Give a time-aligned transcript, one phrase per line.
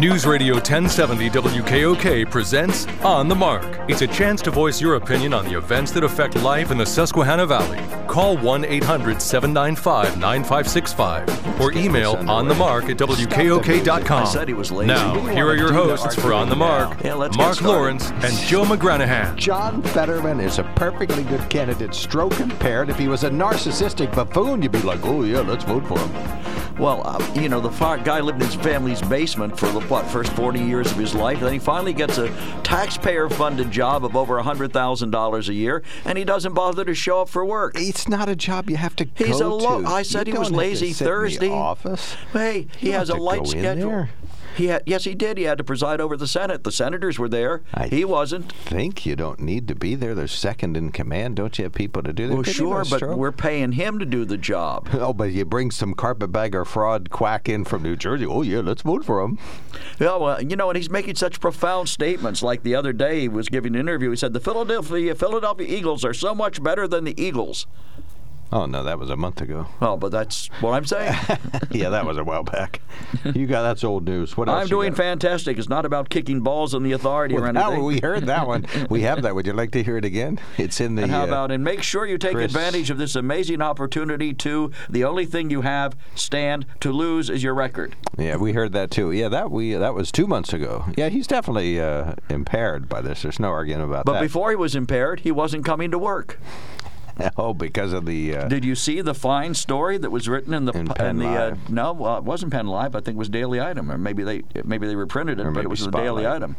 [0.00, 3.66] News Radio 1070 WKOK presents On the Mark.
[3.86, 6.86] It's a chance to voice your opinion on the events that affect life in the
[6.86, 7.78] Susquehanna Valley.
[8.06, 14.22] Call 1 800 795 9565 or email on the mark at WKOK.com.
[14.22, 14.86] I said he was lazy.
[14.86, 17.60] Now, here are your hosts for On the Mark Yeah, let's get Mark.
[17.60, 19.36] Lawrence and Joe McGranahan.
[19.36, 22.88] John Fetterman is a perfectly good candidate, stroke impaired.
[22.88, 26.49] If he was a narcissistic buffoon, you'd be like, oh, yeah, let's vote for him.
[26.80, 27.68] Well, uh, you know, the
[28.04, 31.40] guy lived in his family's basement for the what first 40 years of his life.
[31.40, 32.30] Then he finally gets a
[32.62, 37.44] taxpayer-funded job of over $100,000 a year, and he doesn't bother to show up for
[37.44, 37.74] work.
[37.76, 39.86] It's not a job you have to He's go a lo- to.
[39.88, 41.50] I said You he was don't have to lazy sit in the Thursday.
[41.50, 42.14] office.
[42.32, 43.90] Hey, he has a light schedule.
[43.90, 44.10] there.
[44.60, 45.38] He had, yes, he did.
[45.38, 46.64] He had to preside over the Senate.
[46.64, 47.62] The senators were there.
[47.72, 48.52] I he wasn't.
[48.52, 50.14] think you don't need to be there.
[50.14, 51.36] There's second in command.
[51.36, 52.34] Don't you have people to do that?
[52.34, 53.16] Well, Didn't he have sure, but stroke?
[53.16, 54.88] we're paying him to do the job.
[55.00, 58.26] Oh, but you bring some carpetbagger fraud quack in from New Jersey.
[58.26, 59.38] Oh, yeah, let's vote for him.
[59.98, 62.42] Yeah, well, you know, and he's making such profound statements.
[62.42, 64.10] Like the other day, he was giving an interview.
[64.10, 67.66] He said the Philadelphia Philadelphia Eagles are so much better than the Eagles.
[68.52, 69.66] Oh, no, that was a month ago.
[69.80, 71.14] Oh, but that's what I'm saying.
[71.70, 72.80] yeah, that was a while back.
[73.34, 74.36] You got that's old news.
[74.36, 74.62] What else?
[74.62, 75.56] I'm doing fantastic.
[75.58, 77.84] It's not about kicking balls on the authority Well, or now anything.
[77.84, 78.66] we heard that one.
[78.90, 79.34] We have that.
[79.36, 80.40] Would you like to hear it again?
[80.58, 81.02] It's in the.
[81.04, 84.32] and how uh, about and make sure you take Chris- advantage of this amazing opportunity
[84.34, 87.94] to the only thing you have stand to lose is your record.
[88.18, 89.12] Yeah, we heard that too.
[89.12, 90.84] Yeah, that we that was two months ago.
[90.96, 93.22] Yeah, he's definitely uh, impaired by this.
[93.22, 94.18] There's no arguing about But that.
[94.18, 96.38] But before he was impaired, he wasn't coming to work.
[97.36, 98.36] oh, because of the.
[98.36, 101.26] Uh, Did you see the fine story that was written in the In Penn the
[101.26, 101.92] uh, no?
[101.92, 102.94] Well, it wasn't Penn Live.
[102.94, 105.64] I think it was Daily Item, or maybe they maybe they reprinted it, Or but
[105.64, 106.56] it was the Daily Item.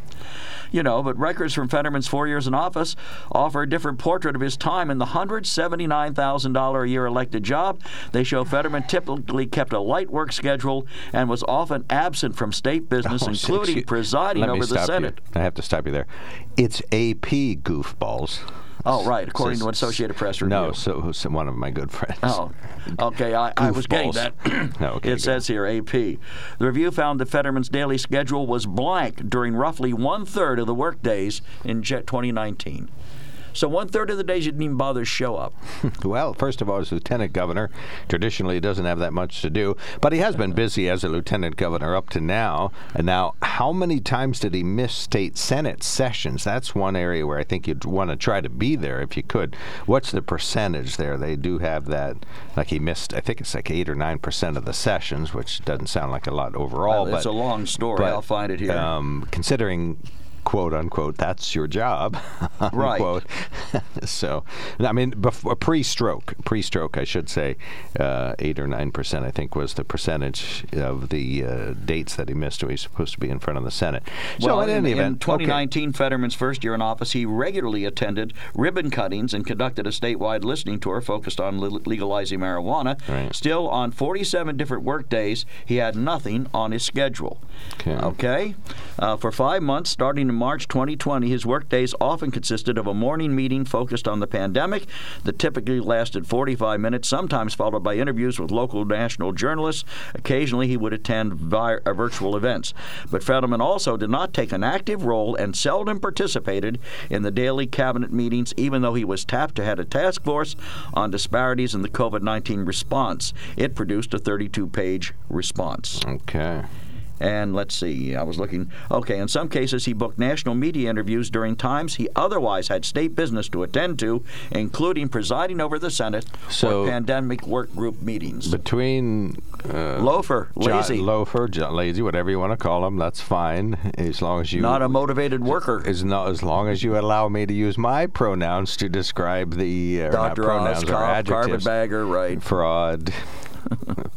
[0.72, 2.96] You know, but records from Fetterman's four years in office
[3.32, 6.90] offer a different portrait of his time in the hundred seventy nine thousand dollar a
[6.90, 7.82] year elected job.
[8.14, 12.88] They show Fetterman typically kept a light work schedule and was often absent from state
[12.90, 15.20] business, oh, including presiding over the Senate.
[15.34, 15.42] You.
[15.42, 16.08] I have to stop you there.
[16.56, 18.40] It's AP goofballs.
[18.86, 20.50] Oh, right, according to Says- Associated Press review.
[20.56, 22.18] No, so, so one of my good friends.
[22.24, 22.52] Oh,
[23.00, 23.36] okay.
[23.36, 24.34] I, I was getting that.
[24.80, 25.22] No, okay, it good.
[25.22, 25.92] says here, AP.
[25.92, 26.18] The
[26.60, 31.42] review found that Fetterman's daily schedule was blank during roughly one third of the workdays
[31.64, 32.90] in jet 2019.
[33.54, 35.54] So one third of the days you didn't even bother to show up.
[36.04, 37.70] Well, first of all, as lieutenant governor,
[38.10, 41.10] traditionally he doesn't have that much to do, but he has been busy as a
[41.10, 42.72] lieutenant governor up to now.
[42.96, 46.44] And now, how many times did he miss state senate sessions?
[46.44, 49.24] That's one area where I think you'd want to try to be there if you
[49.24, 49.56] could.
[49.86, 51.18] What's the percentage there?
[51.18, 52.18] They do have that,
[52.58, 55.64] like he missed, I think it's like eight or nine percent of the sessions, which
[55.64, 57.06] doesn't sound like a lot overall.
[57.06, 57.98] Well, it's but, a long story.
[57.98, 58.72] but, I'll find it here.
[58.72, 59.98] Um, considering
[60.44, 62.18] quote unquote that's your job
[62.74, 63.24] Right.
[64.04, 64.44] so
[64.80, 67.58] i mean before pre-stroke pre-stroke i should say
[68.00, 72.28] uh, 8 or 9 percent i think was the percentage of the uh, dates that
[72.30, 74.04] he missed when he was supposed to be in front of the senate
[74.40, 75.44] so well, in, any event in okay.
[75.46, 80.44] 2019, Fetterman's first year in office, he regularly attended ribbon cuttings and conducted a statewide
[80.44, 83.00] listening tour focused on le- legalizing marijuana.
[83.08, 83.34] Right.
[83.36, 87.40] Still, on 47 different work days, he had nothing on his schedule.
[87.76, 87.96] Okay.
[87.96, 88.56] Okay?
[89.00, 92.94] Uh, for five months, starting in March 2020, his work days often consisted of a
[92.94, 94.86] morning meeting focused on the pandemic
[95.26, 99.84] that typically lasted 45 minutes, sometimes followed by interviews with local national journalists.
[100.16, 102.74] Occasionally, he would attend vi- uh, virtual events.
[103.12, 107.68] But Fetterman also did not take an active role and seldom participated in the daily
[107.68, 110.56] cabinet meetings, even though he was tapped to head a task force
[110.94, 113.34] on disparities in the COVID 19 response.
[113.58, 116.00] It produced a 32 page response.
[116.06, 116.64] okay
[117.22, 118.72] And let's see, I was looking.
[118.90, 123.16] Okay, in some cases, he booked national media interviews during times he otherwise had state
[123.16, 128.48] business to attend to, including presiding over the Senate So- or pandemic work group meetings.
[128.50, 129.38] between
[129.72, 134.20] uh, Loafer, lazy, loafer John, lazy whatever you want to call him that's fine as
[134.20, 135.84] long as you not a motivated worker.
[135.86, 140.02] as, not, as long as you allow me to use my pronouns to describe the
[140.02, 140.44] uh, or not Dr.
[140.44, 141.64] pronouns or Oz, adjectives.
[141.64, 142.42] carpetbagger, right.
[142.42, 143.14] fraud,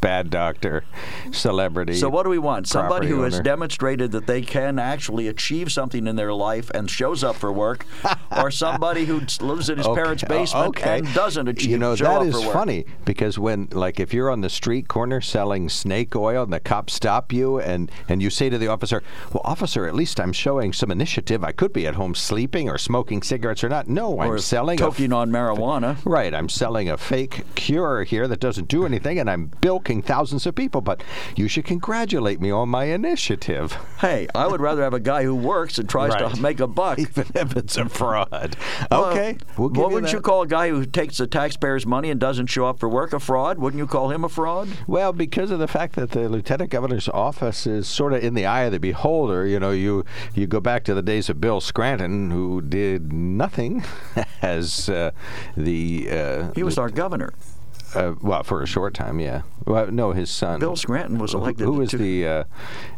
[0.00, 0.84] bad doctor,
[1.32, 1.94] celebrity.
[1.94, 2.68] So what do we want?
[2.68, 7.24] Somebody who has demonstrated that they can actually achieve something in their life and shows
[7.24, 7.86] up for work,
[8.36, 10.98] or somebody who lives in his Okay, parents' basement okay.
[10.98, 14.50] and doesn't achieve You know that is funny because when, like, if you're on the
[14.50, 18.58] street corner selling snake oil and the cops stop you and and you say to
[18.58, 19.02] the officer,
[19.32, 21.44] "Well, officer, at least I'm showing some initiative.
[21.44, 25.14] I could be at home sleeping or smoking cigarettes or not." No, I'm selling toking
[25.14, 25.96] on marijuana.
[26.04, 30.46] Right, I'm selling a fake cure here that doesn't do anything, and I'm bilking thousands
[30.46, 30.80] of people.
[30.80, 31.02] But
[31.36, 35.34] you should congratulate me on my initiative, Hey, I would rather have a guy who
[35.34, 36.34] works and tries Right.
[36.34, 36.98] to make a buck.
[37.04, 38.56] even if it's a fraud.
[38.90, 42.10] Well, Okay, we'll what you wouldn't you call a guy who takes the taxpayers' money
[42.10, 43.58] and doesn't show up for work a fraud?
[43.58, 44.68] Wouldn't you call him a fraud?
[44.86, 48.46] Well, because of the fact that the lieutenant governor's office is sort of in the
[48.46, 50.04] eye of the beholder, you know, you
[50.34, 53.84] you go back to the days of Bill Scranton, who did nothing
[54.42, 55.10] as uh,
[55.56, 57.32] the uh, He was our governor.
[57.94, 59.42] Uh, well for a short time, yeah.
[59.66, 61.64] Well, no, his son Bill Scranton was elected.
[61.64, 62.44] Who was to- the uh,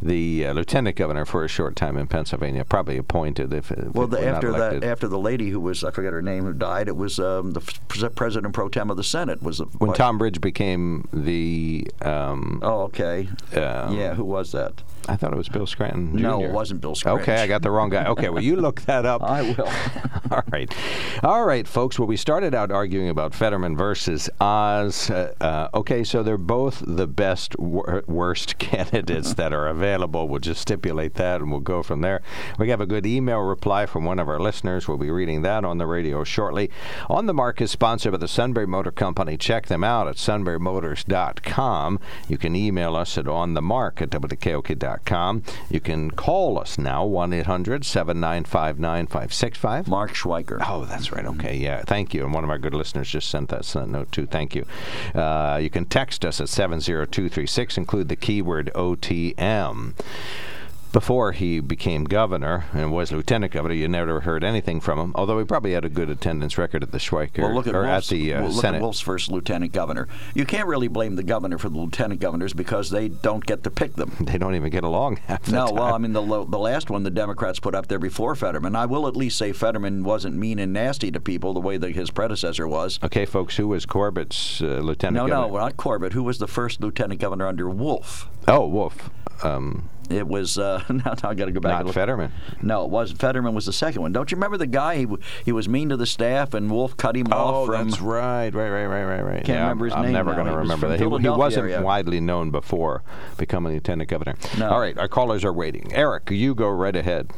[0.03, 2.65] the uh, lieutenant governor for a short time in Pennsylvania?
[2.65, 6.13] Probably appointed if, if Well, the, after that, after the lady who was I forget
[6.13, 9.43] her name who died, it was um, the f- president pro tem of the Senate
[9.43, 13.29] was the, when what- Tom Ridge became the, um, Oh, okay.
[13.55, 14.83] um, yeah, who was that?
[15.09, 16.15] I thought it was Bill Scranton.
[16.15, 17.23] No, it wasn't Bill Scranton.
[17.23, 18.07] Okay, I got the wrong guy.
[18.07, 19.23] Okay, well, you look that up.
[19.25, 19.69] I will.
[20.31, 20.75] All right.
[21.23, 21.99] All right, folks.
[21.99, 25.11] Well, we started out arguing about Fetterman versus Oz.
[25.11, 30.29] Uh, uh, okay, so they're both the best, wor- worst candidates that are available.
[30.29, 32.23] We'll just stipulate that and we'll go from there.
[32.59, 34.89] We have a good email reply from one of our listeners.
[34.89, 36.71] We'll be reading that on the radio shortly.
[37.09, 39.37] On the Mark is sponsored by the Sunbury Motor Company.
[39.37, 42.01] Check them out at sunburymotors.com.
[42.29, 44.96] You can email us at onthemark at wkok.com.
[45.71, 49.89] You can call us now, 1 800 795 9565.
[49.89, 50.63] Mark Schweiker.
[50.67, 51.27] Oh, that's right.
[51.27, 51.83] Okay, yeah.
[51.83, 52.25] Thank you.
[52.25, 54.27] And one of our good listeners just sent that note too.
[54.27, 54.65] Thank you.
[55.15, 59.95] Uh, you can text us at 70236, include the keyword OTM.
[60.93, 65.13] Before he became governor and was lieutenant governor, you never heard anything from him.
[65.15, 67.83] Although he probably had a good attendance record at the Schweiker Well, look at or
[67.83, 68.77] Wolf's, at the uh, well, look Senate.
[68.79, 70.09] at Wolf's first lieutenant governor.
[70.35, 73.71] You can't really blame the governor for the lieutenant governors because they don't get to
[73.71, 74.11] pick them.
[74.21, 75.75] They don't even get along half the No, time.
[75.75, 78.75] well, I mean the lo- the last one the Democrats put up there before Fetterman.
[78.75, 81.95] I will at least say Fetterman wasn't mean and nasty to people the way that
[81.95, 82.99] his predecessor was.
[83.03, 85.53] Okay, folks, who was Corbett's uh, lieutenant No, governor?
[85.53, 86.15] no, not Corbett.
[86.15, 88.31] Who was the first lieutenant governor under Wolf?
[88.49, 89.11] Oh, Wolf.
[89.43, 91.71] Um, It was uh, now, now I got to go back.
[91.73, 91.95] and not look.
[91.95, 92.33] Fetterman.
[92.63, 94.13] No, it was Fetterman was the second one.
[94.13, 94.97] Don't you remember the guy?
[94.99, 95.07] He,
[95.45, 97.89] he was mean to the staff, and Wolf cut him Oh, off from.
[97.89, 99.37] that's right, right, right, right, right, right.
[99.45, 100.99] Can't yeah, remember his I'm name never going to remember that.
[101.01, 101.83] He, he wasn't area.
[101.83, 103.03] widely known before
[103.37, 104.37] becoming lieutenant governor.
[104.59, 104.71] No.
[104.71, 105.93] All right, our callers are waiting.
[105.93, 107.33] Eric, you go right ahead.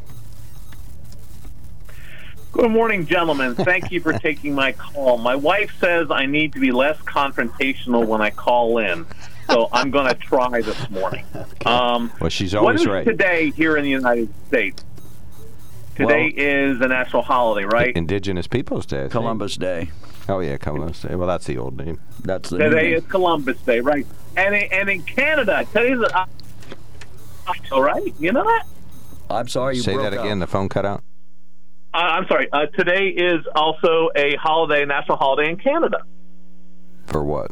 [2.52, 3.54] Good morning, gentlemen.
[3.54, 5.18] Thank you for taking my call.
[5.18, 9.06] My wife says I need to be less confrontational when I call in,
[9.50, 11.24] so I'm going to try this morning.
[11.66, 13.04] Um, Well, she's always is right.
[13.04, 14.84] today here in the United States?
[15.96, 17.96] Today is a national holiday, right?
[17.96, 18.98] Indigenous Peoples Day.
[18.98, 19.12] I think.
[19.12, 19.90] Columbus Day.
[20.28, 21.14] Oh yeah, Columbus Day.
[21.16, 22.00] Well, that's the old name.
[22.22, 22.94] That's the new Today name.
[22.98, 24.06] is Columbus Day, right?
[24.36, 26.26] And in, and in Canada, today's a,
[27.72, 28.14] all right.
[28.20, 28.64] You know that?
[29.30, 30.24] I'm sorry you Say broke that up.
[30.24, 30.38] again.
[30.38, 31.02] The phone cut out.
[31.92, 32.48] Uh, I'm sorry.
[32.52, 36.02] Uh, today is also a holiday, national holiday in Canada.
[37.06, 37.50] For what?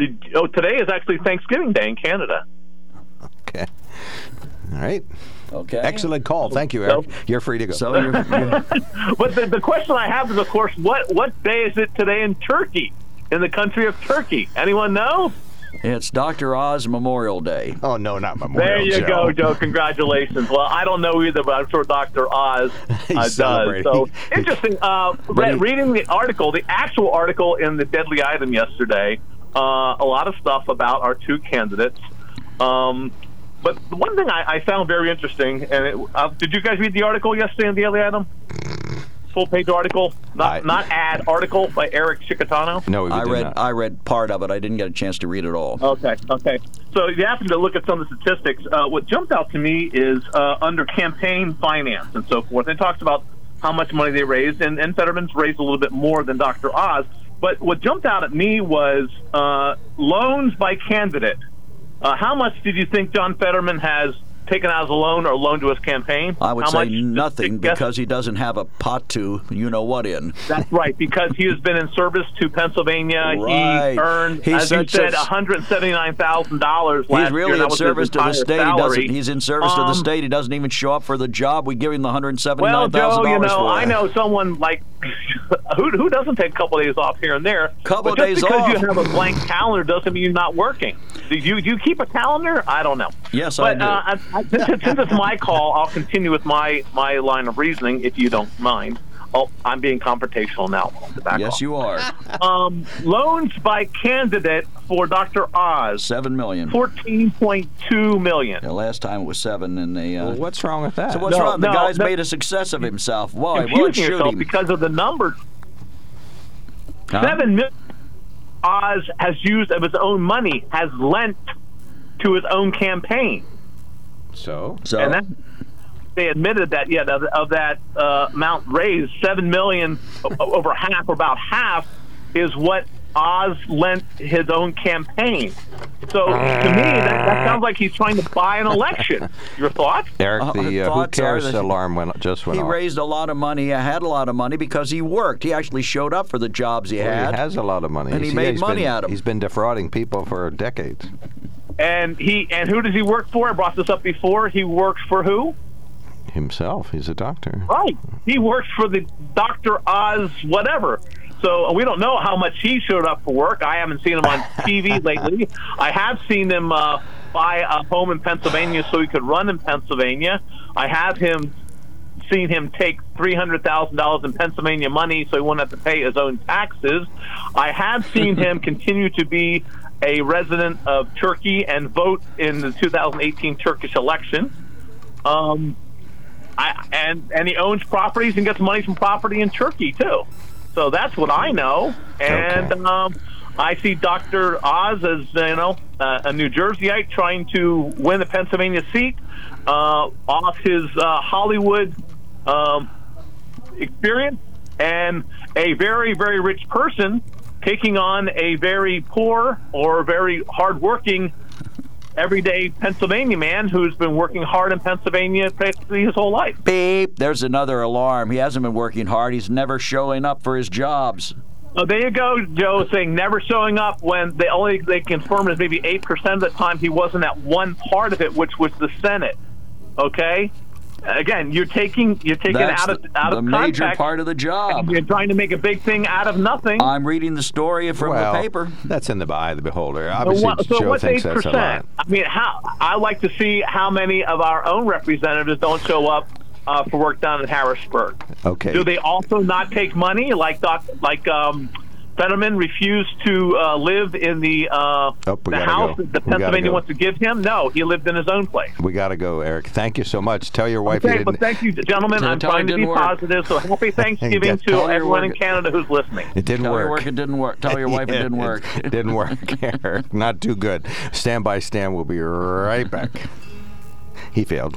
[0.00, 2.46] Did, oh, today is actually Thanksgiving Day in Canada.
[3.42, 3.66] Okay.
[4.72, 5.04] All right.
[5.52, 5.76] Okay.
[5.76, 6.48] Excellent call.
[6.48, 7.06] Thank you, Eric.
[7.26, 7.72] You're free to go.
[7.74, 8.64] So you're, you're
[9.18, 12.22] But the, the question I have is, of course, what what day is it today
[12.22, 12.94] in Turkey,
[13.30, 14.48] in the country of Turkey?
[14.56, 15.32] Anyone know?
[15.82, 16.56] it's Dr.
[16.56, 17.76] Oz Memorial Day.
[17.82, 18.84] oh no, not Memorial.
[18.84, 18.90] Day.
[18.90, 19.26] There you Joe.
[19.26, 19.54] go, Joe.
[19.54, 20.48] Congratulations.
[20.48, 22.32] Well, I don't know either, but I'm sure Dr.
[22.32, 23.82] Oz uh, does.
[23.82, 24.78] So interesting.
[24.80, 29.20] Uh, re- reading the article, the actual article in the Deadly Item yesterday,
[29.54, 31.98] uh, a lot of stuff about our two candidates.
[32.58, 33.12] Um,
[33.62, 36.78] but the one thing I, I found very interesting, and it, uh, did you guys
[36.78, 38.26] read the article yesterday in the Daily Item?
[39.34, 42.86] Full page article, not I- not ad article by Eric Chicatano.
[42.88, 43.58] No, we I read not.
[43.58, 44.50] I read part of it.
[44.50, 45.78] I didn't get a chance to read it all.
[45.80, 46.58] Okay, okay.
[46.94, 48.64] So you happen to look at some of the statistics.
[48.72, 52.66] Uh, what jumped out to me is uh, under campaign finance and so forth.
[52.66, 53.24] It talks about
[53.62, 56.74] how much money they raised, and, and Fetterman's raised a little bit more than Dr.
[56.74, 57.04] Oz.
[57.40, 61.38] But what jumped out at me was uh, loans by candidate.
[62.02, 64.14] Uh, how much did you think John Fetterman has
[64.46, 66.36] taken out as a loan or loaned to his campaign?
[66.40, 70.06] I would How say nothing because he doesn't have a pot to you know what
[70.06, 70.34] in.
[70.48, 73.36] That's right, because he has been in service to Pennsylvania.
[73.38, 73.92] Right.
[73.92, 77.64] He earned, He's as you said, one hundred seventy-nine thousand dollars last He's really year.
[77.64, 78.66] In service to the state.
[78.66, 79.10] He doesn't.
[79.10, 80.22] He's in service to the Um, state.
[80.24, 81.66] He doesn't even show up for the job.
[81.66, 83.66] We give him the hundred seventy Well, nine thousand Joe, you dollars know.
[83.68, 84.82] I know someone like
[85.76, 87.72] who who doesn't take a couple of days off here and there.
[87.84, 88.68] Couple but just days because off.
[88.68, 90.96] you have a blank calendar doesn't mean you're not working.
[91.28, 92.62] Do you do you keep a calendar?
[92.66, 93.10] I don't know.
[93.32, 93.84] Yes, I but, do.
[93.84, 98.04] Uh, I- since, since it's my call, I'll continue with my my line of reasoning,
[98.04, 98.98] if you don't mind.
[99.32, 100.92] Oh, I'm being confrontational now.
[101.38, 101.60] Yes, off.
[101.60, 102.00] you are.
[102.40, 105.46] Um, loans by candidate for Dr.
[105.54, 106.70] Oz, Seven million.
[106.70, 108.60] 14.2 million.
[108.62, 110.16] The last time it was seven, and they.
[110.16, 111.12] Uh, Well, what's wrong with that?
[111.12, 111.60] so what's No, wrong?
[111.60, 112.04] The no, guy's no.
[112.06, 113.34] made a success of himself.
[113.34, 113.40] Why?
[113.42, 114.38] Well, let's Confusing shoot yourself him.
[114.38, 115.34] because of the numbers.
[117.10, 117.22] Huh?
[117.22, 117.74] Seven million
[118.62, 121.36] Oz has used of his own money, has lent
[122.20, 123.44] to his own campaign.
[124.34, 124.78] so?
[124.84, 125.24] So and that
[126.14, 129.98] they admitted that yeah of, of that uh, amount raised seven million
[130.38, 131.86] over half or about half
[132.34, 132.84] is what
[133.16, 135.52] Oz lent his own campaign.
[136.10, 139.28] So to me that, that sounds like he's trying to buy an election.
[139.58, 140.08] Your thoughts?
[140.20, 142.70] Eric, Uh, the uh, who cares alarm went, just went he off.
[142.70, 145.42] raised a lot of money, He had a lot of money because he worked.
[145.42, 147.34] He actually showed up for the jobs he Well, had.
[147.34, 148.12] he has a lot of money.
[148.12, 149.10] And he See, made he's money been, out of 'em.
[149.10, 151.04] He's been defrauding people for decades.
[151.80, 153.48] And he and who does he work for?
[153.48, 154.48] I brought this up before.
[154.48, 155.54] He works for who?
[156.32, 157.62] Himself, he's a doctor.
[157.68, 157.96] Right.
[158.24, 159.80] He works for the Dr.
[159.86, 161.00] Oz whatever.
[161.42, 163.62] So we don't know how much he showed up for work.
[163.62, 165.48] I haven't seen him on TV lately.
[165.78, 169.58] I have seen him uh, buy a home in Pennsylvania so he could run in
[169.58, 170.42] Pennsylvania.
[170.76, 171.54] I have him
[172.30, 175.84] seen him take three hundred thousand dollars in Pennsylvania money so he wouldn't have to
[175.84, 177.06] pay his own taxes.
[177.54, 179.64] I have seen him continue to be
[180.02, 184.52] a resident of Turkey and vote in the 2018 Turkish election.
[185.24, 185.76] Um,
[186.60, 190.24] I, and and he owns properties and gets money from property in Turkey too.
[190.74, 191.96] So that's what I know.
[192.20, 192.84] And Okay.
[192.86, 193.14] um,
[193.58, 194.58] I see Dr.
[194.64, 199.16] Oz as you know uh, a New Jerseyite trying to win the Pennsylvania seat
[199.66, 201.94] uh, off his uh, Hollywood
[202.46, 202.90] um,
[203.78, 204.40] experience,
[204.78, 205.24] and
[205.56, 207.22] a very very rich person
[207.64, 211.32] taking on a very poor or very hardworking
[212.20, 216.62] everyday Pennsylvania man who's been working hard in Pennsylvania practically his whole life.
[216.62, 217.16] Beep.
[217.16, 218.30] There's another alarm.
[218.30, 219.32] He hasn't been working hard.
[219.32, 221.34] He's never showing up for his jobs.
[221.76, 225.58] Oh, there you go, Joe, saying never showing up when the only they confirm is
[225.58, 228.72] maybe eight percent of the time he wasn't at one part of it, which was
[228.78, 229.38] the Senate.
[229.96, 230.52] Okay,
[231.04, 234.20] again, you're taking you're taking That's out of the, out the of major context, part
[234.20, 234.78] of the job.
[234.80, 236.80] and you're trying to make a big thing out of nothing.
[236.82, 238.70] I'm reading the story from well, the paper.
[238.84, 240.08] that's in the eye of the beholder.
[240.10, 241.54] So Obviously, what- so Joe what's thinks eight that's a lot.
[241.82, 241.88] percent?
[241.98, 246.06] I mean, how I like to see how many of our own representatives don't show
[246.08, 246.28] up
[246.66, 248.22] uh, for work down in Harrisburg.
[248.44, 248.72] Okay.
[248.72, 251.68] Do they also not take money like doc, like um,
[252.20, 256.04] Fetterman refused to uh, live in the uh, Oh, the house go.
[256.04, 256.72] that the We gotta Pennsylvania go.
[256.74, 257.40] wants to give him?
[257.40, 258.70] No, he lived in his own place.
[258.78, 259.68] We got to go, Eric.
[259.68, 260.52] Thank you so much.
[260.52, 261.40] Tell your wife Okay, you but didn't.
[261.40, 262.22] thank you, gentlemen.
[262.22, 262.98] I'm trying to be work.
[262.98, 263.46] positive.
[263.46, 266.28] So happy Thanksgiving to tell her everyone in Canada who's listening.
[266.34, 266.80] It didn't Tell work.
[266.82, 267.60] your work it didn't work.
[267.60, 268.64] Tell your wife it didn't work.
[268.76, 269.38] It didn't work,
[269.82, 270.12] Eric.
[270.12, 270.86] Not too good.
[271.12, 271.94] Stand by, Stan.
[271.94, 273.10] We'll be right back.
[274.32, 274.76] He failed.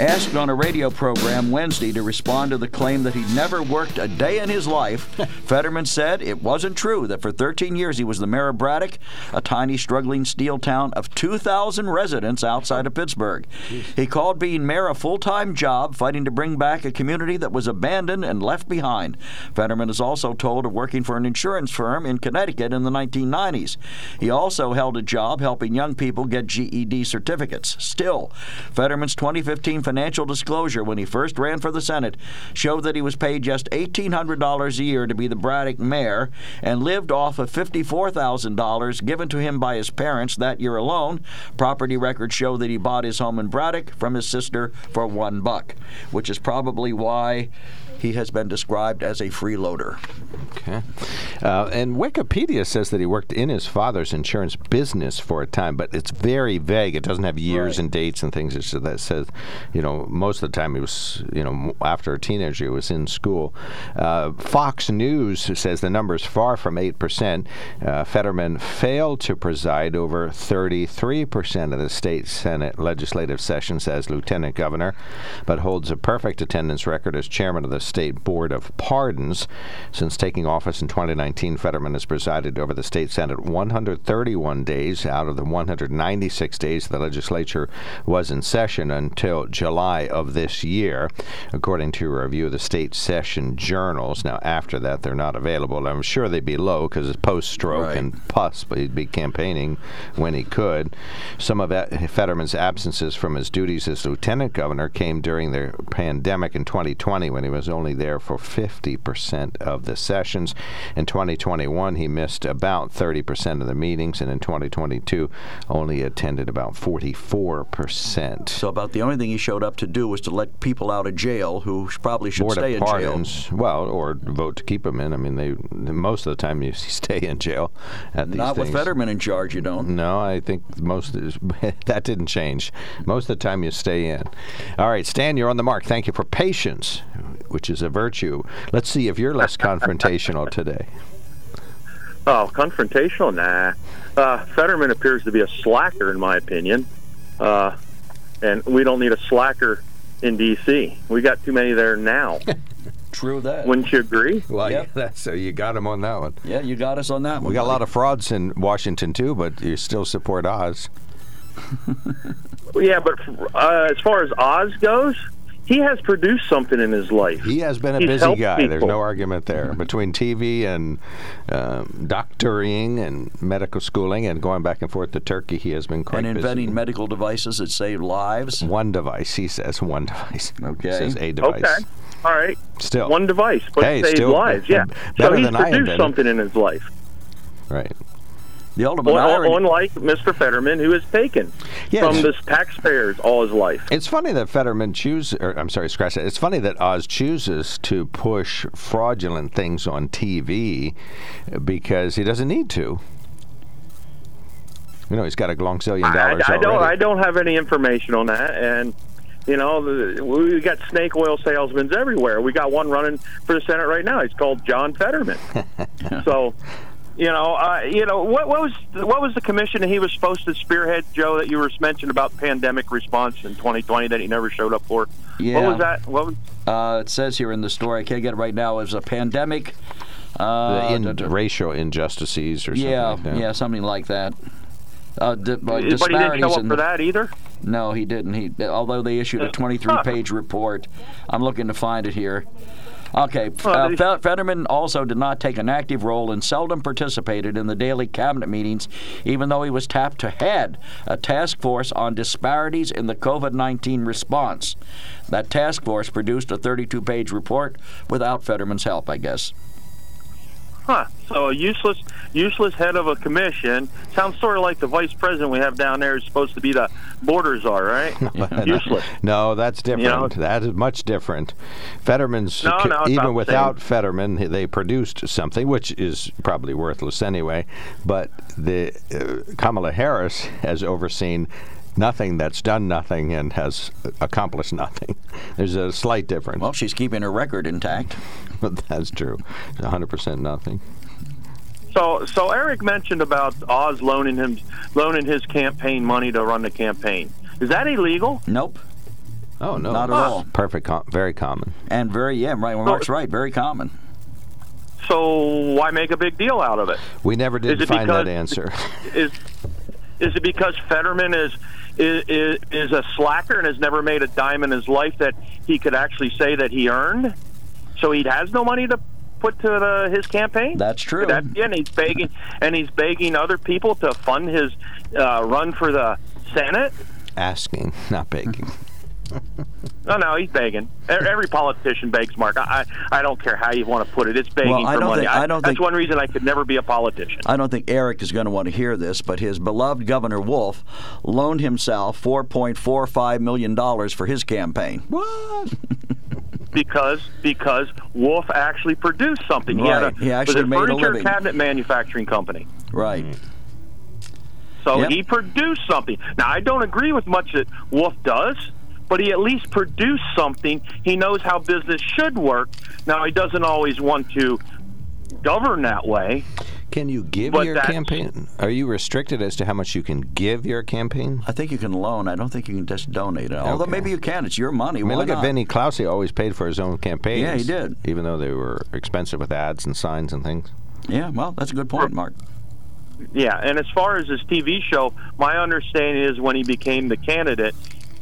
[0.00, 3.98] Asked on a radio program Wednesday to respond to the claim that he'd never worked
[3.98, 5.02] a day in his life,
[5.44, 8.96] Fetterman said it wasn't true that for 13 years he was the mayor of Braddock,
[9.34, 13.46] a tiny, struggling steel town of 2,000 residents outside of Pittsburgh.
[13.94, 17.52] He called being mayor a full time job, fighting to bring back a community that
[17.52, 19.18] was abandoned and left behind.
[19.54, 23.76] Fetterman is also told of working for an insurance firm in Connecticut in the 1990s.
[24.18, 27.76] He also held a job helping young people get GED certificates.
[27.78, 28.32] Still,
[28.72, 32.16] Fetterman's 2015 financial disclosure when he first ran for the Senate
[32.54, 36.30] showed that he was paid just $1,800 a year to be the Braddock mayor
[36.62, 41.24] and lived off of $54,000 given to him by his parents that year alone.
[41.56, 45.40] Property records show that he bought his home in Braddock from his sister for one
[45.40, 45.74] buck,
[46.12, 47.48] which is probably why
[48.00, 49.98] he has been described as a freeloader.
[50.56, 50.82] Okay.
[51.42, 55.76] Uh, and Wikipedia says that he worked in his father's insurance business for a time,
[55.76, 56.94] but it's very vague.
[56.96, 57.78] It doesn't have years Right.
[57.80, 58.56] and dates and things.
[58.56, 59.26] It's, that says,
[59.72, 62.90] you know, most of the time he was, you know, after a teenager, he was
[62.90, 63.54] in school.
[63.96, 67.46] Uh, Fox News says the number is far from 8%.
[67.84, 74.54] Uh, Fetterman failed to preside over 33% of the state Senate legislative sessions as lieutenant
[74.56, 74.94] governor,
[75.46, 79.46] but holds a perfect attendance record as chairman of the state board of pardons.
[79.92, 85.26] Since taking office in 2019, Fetterman has presided over the state senate 131 days out
[85.26, 87.68] of the 196 days the legislature
[88.06, 91.10] was in session until July of this year,
[91.52, 94.24] according to a review of the state session journals.
[94.24, 95.84] Now, after that, they're not available.
[95.88, 97.96] I'm sure they'd be low because it's post-stroke Right.
[97.96, 99.76] and pus, but he'd be campaigning
[100.14, 100.94] when he could.
[101.38, 101.70] Some of
[102.08, 107.42] Fetterman's absences from his duties as lieutenant governor came during the pandemic in 2020 when
[107.42, 110.54] he was only there for 50% of the sessions.
[110.96, 115.30] In 2021, he missed about 30% of the meetings, and in 2022,
[115.68, 118.48] only attended about 44%.
[118.48, 121.06] So about the only thing he showed up to do was to let people out
[121.06, 122.86] of jail who probably should Board stay in jail.
[122.86, 125.12] Pardons, well, or vote to keep them in.
[125.12, 127.72] I mean, they most of the time you stay in jail
[128.14, 128.76] at these Not with things.
[128.76, 129.88] Fetterman in charge, you don't.
[129.90, 131.12] No, I think most
[131.86, 132.72] that didn't change.
[133.06, 134.22] Most of the time you stay in.
[134.78, 135.84] All right, Stan, you're on the mark.
[135.84, 137.02] Thank you for patience,
[137.48, 138.42] which is a virtue.
[138.72, 140.86] Let's see if you're less confrontational today.
[142.26, 143.34] Oh, confrontational?
[143.34, 143.72] Nah.
[144.20, 146.86] Uh, Fetterman appears to be a slacker, in my opinion.
[147.38, 147.76] Uh,
[148.42, 149.82] and we don't need a slacker
[150.22, 150.98] in D.C.
[151.08, 152.40] We got too many there now.
[153.12, 153.66] True that.
[153.66, 154.44] Wouldn't you agree?
[154.48, 154.86] Well, Yep.
[154.86, 156.34] yeah, that's so you got him on that one.
[156.44, 157.48] yeah, you got us on that one.
[157.50, 160.88] We got a lot of frauds in Washington too, but you still support Oz.
[162.76, 163.18] Yeah, but
[163.52, 165.16] uh, as far as Oz goes,
[165.66, 167.42] he has produced something in his life.
[167.44, 168.66] He has been a He's busy helped guy.
[168.66, 169.72] There's no argument there.
[169.74, 170.98] Between TV and
[171.48, 176.02] um, doctoring and medical schooling and going back and forth to Turkey, he has been
[176.02, 176.48] quite and busy.
[176.48, 178.64] inventing medical devices that save lives.
[178.64, 179.80] One device, he says.
[179.80, 180.52] One device.
[180.62, 180.88] Okay.
[180.88, 181.62] He says a device.
[181.62, 181.84] Okay.
[182.24, 182.58] All right.
[182.80, 183.08] Still.
[183.08, 184.68] One device, but Hey, saved still lives.
[184.68, 184.84] Yeah.
[184.84, 186.00] better so he's than I produced invented.
[186.00, 186.90] something in his life.
[187.68, 187.92] Right.
[188.80, 189.56] The ultimate Well, irony.
[189.56, 190.34] unlike Mr.
[190.34, 191.52] Fetterman, who has taken
[191.90, 193.86] Yeah, from the taxpayers all his life.
[193.90, 196.24] It's funny that Fetterman chooses, I'm sorry, scratch that.
[196.24, 200.94] It's funny that Oz chooses to push fraudulent things on TV
[201.62, 202.98] because he doesn't need to.
[205.10, 206.82] You know, he's got a glongzillion I, dollars I don't.
[206.82, 208.94] I don't have any information on that, and
[209.46, 209.82] you know,
[210.14, 212.40] the, we got snake oil salesmen everywhere.
[212.40, 214.22] We got one running for the Senate right now.
[214.22, 215.38] He's called John Fetterman.
[216.24, 216.54] so,
[217.20, 220.10] you know, uh, you know, what, what was what was the commission that he was
[220.10, 221.36] supposed to spearhead, Joe?
[221.38, 225.06] That you were mentioned about pandemic response in 2020 that he never showed up for.
[225.38, 225.60] Yeah.
[225.60, 226.06] What was that?
[226.06, 226.34] What was?
[226.66, 228.78] Uh, it says here in the story, I can't get it right now.
[228.78, 229.74] It was a pandemic.
[230.38, 233.36] Uh, The in, d- d- racial injustices or something yeah, like that.
[233.36, 234.32] yeah, something like that.
[235.20, 237.30] Uh, di- uh, but he didn't disparities show up for the- that either.
[237.62, 238.32] No, he didn't.
[238.32, 240.88] He although they issued a 23-page report.
[241.28, 242.46] I'm looking to find it here.
[243.14, 247.74] Okay, uh, Fetterman also did not take an active role and seldom participated in the
[247.74, 248.88] daily cabinet meetings,
[249.24, 254.06] even though he was tapped to head a task force on disparities in the COVID-19
[254.06, 254.76] response.
[255.28, 257.76] That task force produced a 32-page report
[258.08, 259.52] without Fetterman's help, I guess.
[260.84, 261.06] Huh.
[261.28, 265.50] So a useless, useless head of a commission sounds sort of like the vice president
[265.50, 266.88] we have down there is supposed to be the
[267.22, 268.66] border czar, right?
[268.66, 269.04] useless.
[269.22, 270.36] No, that's different.
[270.36, 270.42] know?
[270.42, 271.54] that is much different.
[272.02, 273.86] Fetterman's No, no, even without same.
[273.86, 277.66] Fetterman, they produced something which is probably worthless anyway.
[278.04, 281.48] But the uh, Kamala Harris has overseen
[281.96, 283.90] nothing that's done nothing and has
[284.20, 285.16] accomplished nothing.
[285.56, 288.16] There's a slight difference, Well, she's keeping her record intact.
[288.60, 289.38] but that's true.
[289.76, 290.80] 100% nothing.
[292.00, 294.58] So, so Eric mentioned about Oz loaning him,
[294.94, 297.30] loaning his campaign money to run the campaign.
[297.60, 298.40] Is that illegal?
[298.46, 298.78] Nope.
[299.60, 300.46] Oh no, Not at all.
[300.54, 301.74] Perfect, com- very common.
[301.88, 302.74] And very, yeah, right.
[302.74, 303.28] Well, Mark's right.
[303.28, 303.90] Very common.
[305.08, 306.98] So why make a big deal out of it?
[307.22, 308.72] We never did Is it find that answer.
[309.14, 309.30] Is
[310.20, 311.52] is it because Fetterman is,
[311.98, 315.34] is is is a slacker and has never made a dime in his life that
[315.66, 317.34] he could actually say that he earned?
[317.98, 318.98] So he has no money to
[319.40, 320.76] put to the, his campaign.
[320.78, 321.26] That's true.
[321.26, 322.28] That, yeah, and he's begging
[322.60, 324.72] and he's begging other people to fund his
[325.18, 326.18] uh, run for the
[326.54, 326.92] Senate.
[327.36, 328.70] Asking, not begging.
[330.06, 330.90] No, no, he's begging.
[331.08, 332.56] Every politician begs, Mark.
[332.56, 334.36] I, I I don't care how you want to put it.
[334.36, 335.20] It's begging Well, I for don't money.
[335.22, 337.40] think- I don't that's think- one reason I could never be a politician.
[337.46, 340.40] I don't think Eric is going to want to hear this, but his beloved Governor
[340.40, 340.82] Wolf
[341.22, 343.76] loaned himself $4.45 million
[344.08, 345.04] for his campaign.
[345.08, 345.74] What?
[346.72, 349.78] because because Wolf actually produced something.
[349.78, 351.22] He had a, He actually was a made a furniture living.
[351.24, 352.66] cabinet manufacturing company.
[352.92, 353.24] Right.
[353.24, 353.38] Mm.
[354.84, 355.10] So Yep.
[355.10, 356.16] he produced something.
[356.38, 358.56] Now I don't agree with much that Wolf does,
[359.08, 360.80] but he at least produced something.
[361.04, 362.70] He knows how business should work.
[363.06, 364.58] Now he doesn't always want to
[365.42, 366.44] govern that way.
[366.90, 368.48] Can you give But your campaign?
[368.58, 371.42] Are you restricted as to how much you can give your campaign?
[371.46, 372.26] I think you can loan.
[372.26, 373.58] I don't think you can just donate it.
[373.58, 373.90] Although Okay.
[373.92, 374.44] maybe you can.
[374.44, 375.00] It's your money.
[375.00, 375.38] I mean, Why look not?
[375.38, 375.98] at Vinny Klaus.
[375.98, 377.42] He always paid for his own campaigns.
[377.42, 377.96] Yeah, he did.
[378.04, 380.68] Even though they were expensive with ads and signs and things.
[381.08, 382.34] Yeah, well, that's a good point, Mark.
[383.32, 387.16] Yeah, and as far as his TV show, my understanding is when he became the
[387.16, 387.74] candidate,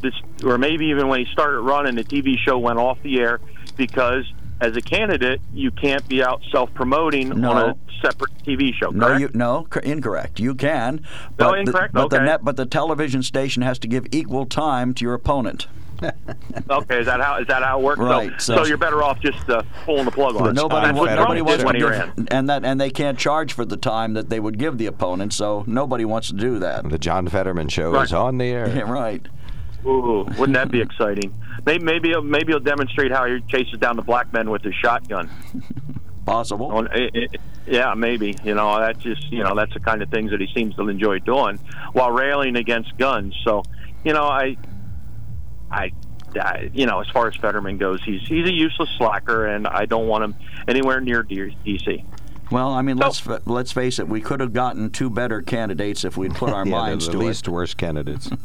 [0.02, 3.40] this, or maybe even when he started running, the TV show went off the air
[3.76, 4.24] because
[4.61, 7.51] as a candidate, you can't be out self-promoting No.
[7.53, 8.90] on a separate TV show.
[8.90, 9.21] No, correct?
[9.21, 10.40] you no cor- incorrect.
[10.40, 11.01] You can, No,
[11.37, 11.94] but the, incorrect?
[11.94, 15.66] but the net, but the television station has to give equal time to your opponent.
[16.71, 17.99] Okay, is that how is that how it works?
[18.01, 20.53] Right, So, so- so you're better off just uh, pulling the plug on it.
[20.55, 22.29] nobody That's wa- what nobody wants to he give, ran.
[22.31, 25.33] and that and they can't charge for the time that they would give the opponent.
[25.33, 26.88] So nobody wants to do that.
[26.88, 28.05] The John Fetterman show Right.
[28.05, 28.68] is on the air.
[28.77, 29.27] Yeah, right.
[29.86, 31.32] Ooh, wouldn't that be exciting?
[31.64, 34.74] Maybe maybe he'll, maybe he'll demonstrate how he chases down the black men with his
[34.74, 35.30] shotgun.
[36.26, 36.66] Possible.
[36.66, 38.34] On- it- it- yeah, maybe.
[38.44, 40.88] You know, that's just you know that's the kind of things that he seems to
[40.88, 41.58] enjoy doing
[41.92, 43.34] while railing against guns.
[43.44, 43.62] So,
[44.04, 44.56] you know, I,
[45.70, 45.92] I,
[46.40, 49.84] I you know, as far as Fetterman goes, he's he's a useless slacker, and I
[49.84, 50.34] don't want him
[50.66, 52.04] anywhere near D- DC.
[52.50, 54.08] Well, I mean, So- let's fa- let's face it.
[54.08, 57.18] We could have gotten two better candidates if we'd put our yeah, minds they're to
[57.18, 57.28] the it.
[57.28, 58.30] least worst candidates.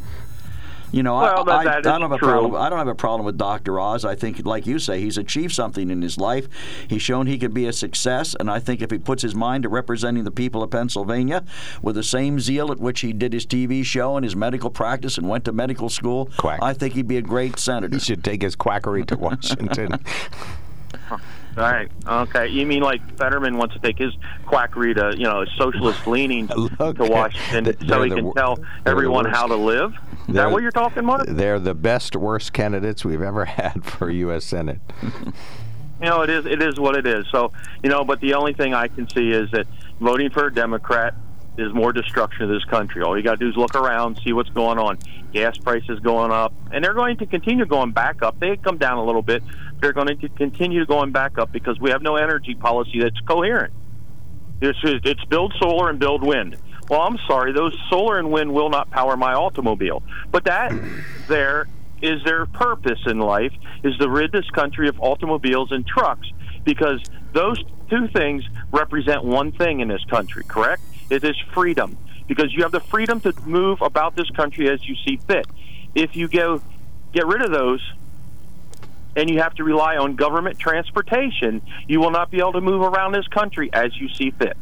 [0.94, 2.28] You know, Well, I, that- I, I don't have a true.
[2.30, 2.56] problem.
[2.62, 3.80] I don't have a problem with Dr.
[3.80, 4.06] Oz.
[4.06, 6.48] I think, like you say, he's achieved something in his life.
[6.88, 9.64] He's shown he could be a success, and I think if he puts his mind
[9.64, 11.44] to representing the people of Pennsylvania
[11.82, 15.18] with the same zeal at which he did his TV show and his medical practice
[15.18, 16.60] and went to medical school, Quack.
[16.62, 17.96] I think he'd be a great senator.
[17.96, 20.00] he should take his quackery to Washington.
[21.56, 21.92] Right.
[22.08, 22.48] Okay.
[22.48, 24.14] You mean like Fetterman wants to take his
[24.46, 28.60] quackery to you know his socialist leanings Look, to Washington so he the can tell
[28.86, 29.94] everyone how to live?
[30.28, 31.26] Is that what you're talking, about?
[31.28, 34.46] They're the best, worst candidates we've ever had for U.S.
[34.46, 34.80] Senate.
[35.02, 35.10] you
[36.02, 37.26] know, it is it is what it is.
[37.32, 37.52] So,
[37.84, 39.68] you know, but the only thing I can see is that
[40.00, 41.14] voting for a Democrat
[41.58, 43.04] is more destruction of this country.
[43.04, 44.98] All you got to do is look around, see what's going on.
[45.34, 48.40] Gas prices going up, and they're going to continue going back up.
[48.40, 49.44] They come down a little bit.
[49.84, 53.74] They're going to continue going back up because we have no energy policy that's coherent.
[54.62, 56.56] It's, it's build solar and build wind.
[56.90, 60.02] Well, I'm sorry, those solar and wind will not power my automobile.
[60.32, 60.72] But that
[61.28, 61.68] there
[62.02, 63.52] is their purpose in life
[63.84, 66.32] is to rid this country of automobiles and trucks
[66.64, 67.02] because
[67.34, 70.82] those two things represent one thing in this country, correct?
[71.10, 71.98] It is freedom
[72.30, 75.46] because you have the freedom to move about this country as you see fit.
[75.94, 76.62] If you go
[77.12, 77.82] get rid of those
[79.16, 82.82] and you have to rely on government transportation, you will not be able to move
[82.82, 84.58] around this country as you see fit.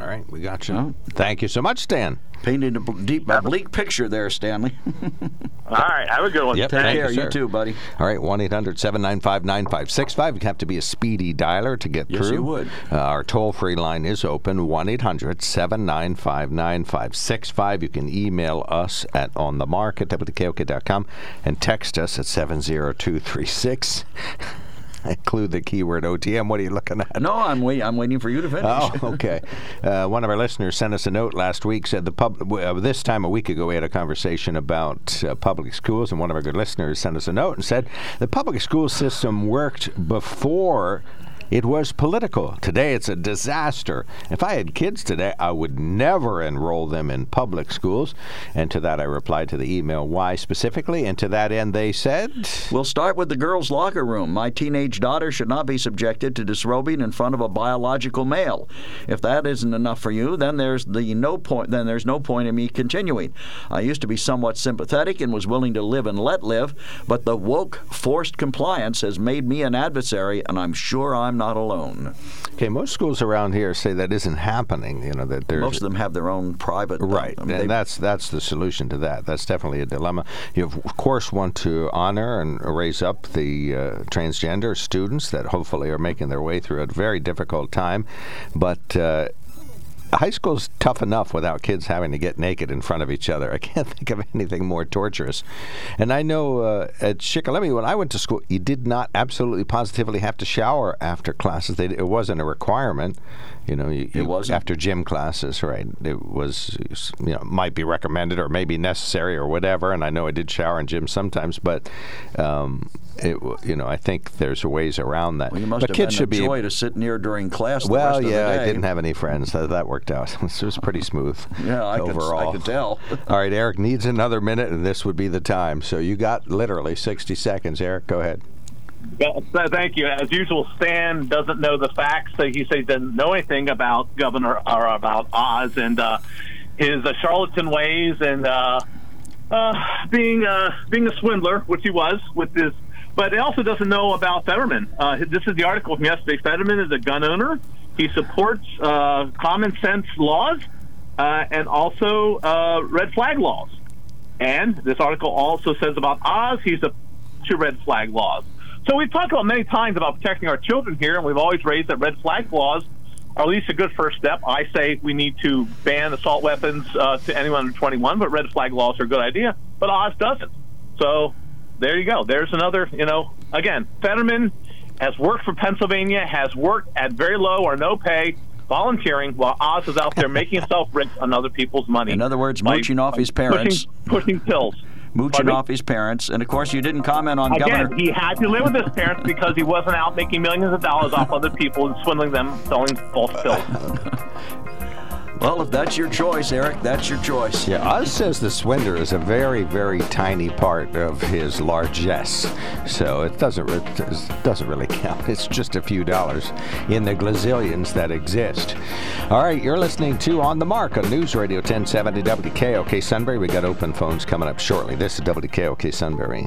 [0.00, 0.94] All right, we got you.
[1.10, 2.18] Thank you so much, Stan.
[2.44, 4.76] Painted a deep, a bleak picture there, Stanley.
[5.66, 6.58] All right, have a good one.
[6.58, 6.70] Yep.
[6.70, 7.22] Take Thank you.
[7.22, 7.74] You, too, buddy.
[7.98, 10.34] All right, 1 800 795 9565.
[10.34, 12.26] You have to be a speedy dialer to get Yes, through.
[12.28, 12.70] Yes, you would.
[12.92, 17.82] Uh, our toll free line is open 1 800 795 9565.
[17.82, 21.06] You can email us at onthemark at wkok.com
[21.46, 24.04] and text us at 70236.
[25.08, 26.48] Include the keyword OTM.
[26.48, 27.20] What are you looking at?
[27.20, 27.82] No, I'm wait.
[27.82, 28.64] I'm waiting for you to finish.
[28.64, 29.40] Oh, okay.
[29.82, 31.86] Uh, one of our listeners sent us a note last week.
[31.86, 32.52] Said the pub.
[32.52, 36.20] Uh, this time a week ago, we had a conversation about uh, public schools, and
[36.20, 37.86] one of our good listeners sent us a note and said
[38.18, 41.02] the public school system worked before.
[41.50, 42.56] It was political.
[42.62, 44.06] Today it's a disaster.
[44.30, 48.14] If I had kids today, I would never enroll them in public schools.
[48.54, 51.04] And to that I replied to the email, why specifically?
[51.04, 54.32] And to that end, they said, We'll start with the girls' locker room.
[54.32, 58.68] My teenage daughter should not be subjected to disrobing in front of a biological male.
[59.06, 61.70] If that isn't enough for you, then there's the no point.
[61.70, 63.34] Then there's no point in me continuing.
[63.70, 66.74] I used to be somewhat sympathetic and was willing to live and let live,
[67.06, 71.43] but the woke forced compliance has made me an adversary, and I'm sure I'm not
[71.56, 72.14] alone.
[72.54, 75.02] okay, most schools around here say that isn't happening.
[75.02, 75.50] You know, that.
[75.50, 77.00] Most of them have their own private.
[77.00, 79.26] Right, I mean, they- and that's that's the solution to that.
[79.26, 80.24] That's definitely a dilemma.
[80.54, 83.78] You of course want to honor and raise up the uh,
[84.10, 88.06] transgender students that hopefully are making their way through a very difficult time,
[88.54, 88.96] but.
[88.96, 89.28] Uh,
[90.14, 93.52] High school's tough enough without kids having to get naked in front of each other.
[93.52, 95.42] I can't think of anything more torturous.
[95.98, 99.64] And I know uh, at Shikellamy, when I went to school, you did not absolutely
[99.64, 101.76] positively have to shower after classes.
[101.76, 103.18] They, it wasn't a requirement.
[103.66, 104.56] You know, you, you- wasn't?
[104.56, 105.86] after gym classes, right?
[106.04, 106.76] It was,
[107.18, 109.92] you know, might be recommended or maybe necessary or whatever.
[109.92, 111.88] And I know I did shower in gym sometimes, but
[112.38, 115.52] um, it, you know, I think there's ways around that.
[115.52, 117.48] Well, you must but have kids been should a be joy to sit near during
[117.48, 117.84] class.
[117.86, 119.52] the well, rest yeah, of the I didn't have any friends.
[119.52, 120.34] That, that worked out.
[120.42, 121.38] it was pretty smooth.
[121.64, 122.98] Yeah, I could- I could tell.
[123.28, 125.80] All right, Eric needs another minute, and this would be the time.
[125.80, 127.80] So you got literally 60 seconds.
[127.80, 128.42] Eric, go ahead.
[129.18, 130.06] Yeah, thank you.
[130.06, 132.32] As usual, Stan doesn't know the facts.
[132.36, 136.18] So he says he doesn't know anything about Governor or about Oz and uh,
[136.76, 138.80] his uh, charlatan ways and uh,
[139.50, 139.72] uh,
[140.10, 142.72] being uh, being a swindler, which he was with this.
[143.14, 144.92] But he also doesn't know about Fetterman.
[144.98, 146.36] Uh, this is the article from yesterday.
[146.42, 147.60] Fetterman is a gun owner.
[147.96, 150.60] He supports uh, common sense laws
[151.16, 153.70] uh, and also uh, red flag laws.
[154.40, 156.92] And this article also says about Oz, he's a
[157.46, 158.44] to red flag laws.
[158.88, 161.88] So we've talked about many times about protecting our children here, and we've always raised
[161.88, 162.84] that red flag laws
[163.36, 164.40] are at least a good first step.
[164.46, 168.50] I say we need to ban assault weapons uh, to anyone under 21, but red
[168.50, 169.56] flag laws are a good idea.
[169.78, 170.52] But Oz doesn't.
[170.98, 171.34] So
[171.78, 172.24] there you go.
[172.24, 174.52] There's another, you know, again, Fetterman
[175.00, 178.36] has worked for Pennsylvania, has worked at very low or no pay,
[178.68, 182.12] volunteering, while Oz is out there making himself rich on other people's money.
[182.12, 183.86] In other words, mooching off his parents.
[184.04, 184.76] Pushing, pushing pills.
[185.14, 187.96] Mooching off his parents, and of course, you didn't comment on Again, Governor.
[187.96, 191.12] he had to live with his parents because he wasn't out making millions of dollars
[191.12, 193.62] off other people and swindling them, selling false pills.
[195.40, 197.68] Well, if that's your choice, Eric, that's your choice.
[197.68, 202.46] Yeah, Oz says the swindler is a very, very tiny part of his largesse,
[202.86, 205.28] so it doesn't it doesn't really count.
[205.34, 206.52] It's just a few dollars
[206.88, 208.76] in the glazillions that exist.
[209.30, 213.38] All right, you're listening to On the Mark on News Radio 1070 WKOK Sunbury.
[213.38, 214.94] We got open phones coming up shortly.
[214.94, 216.46] This is WKOK Sunbury.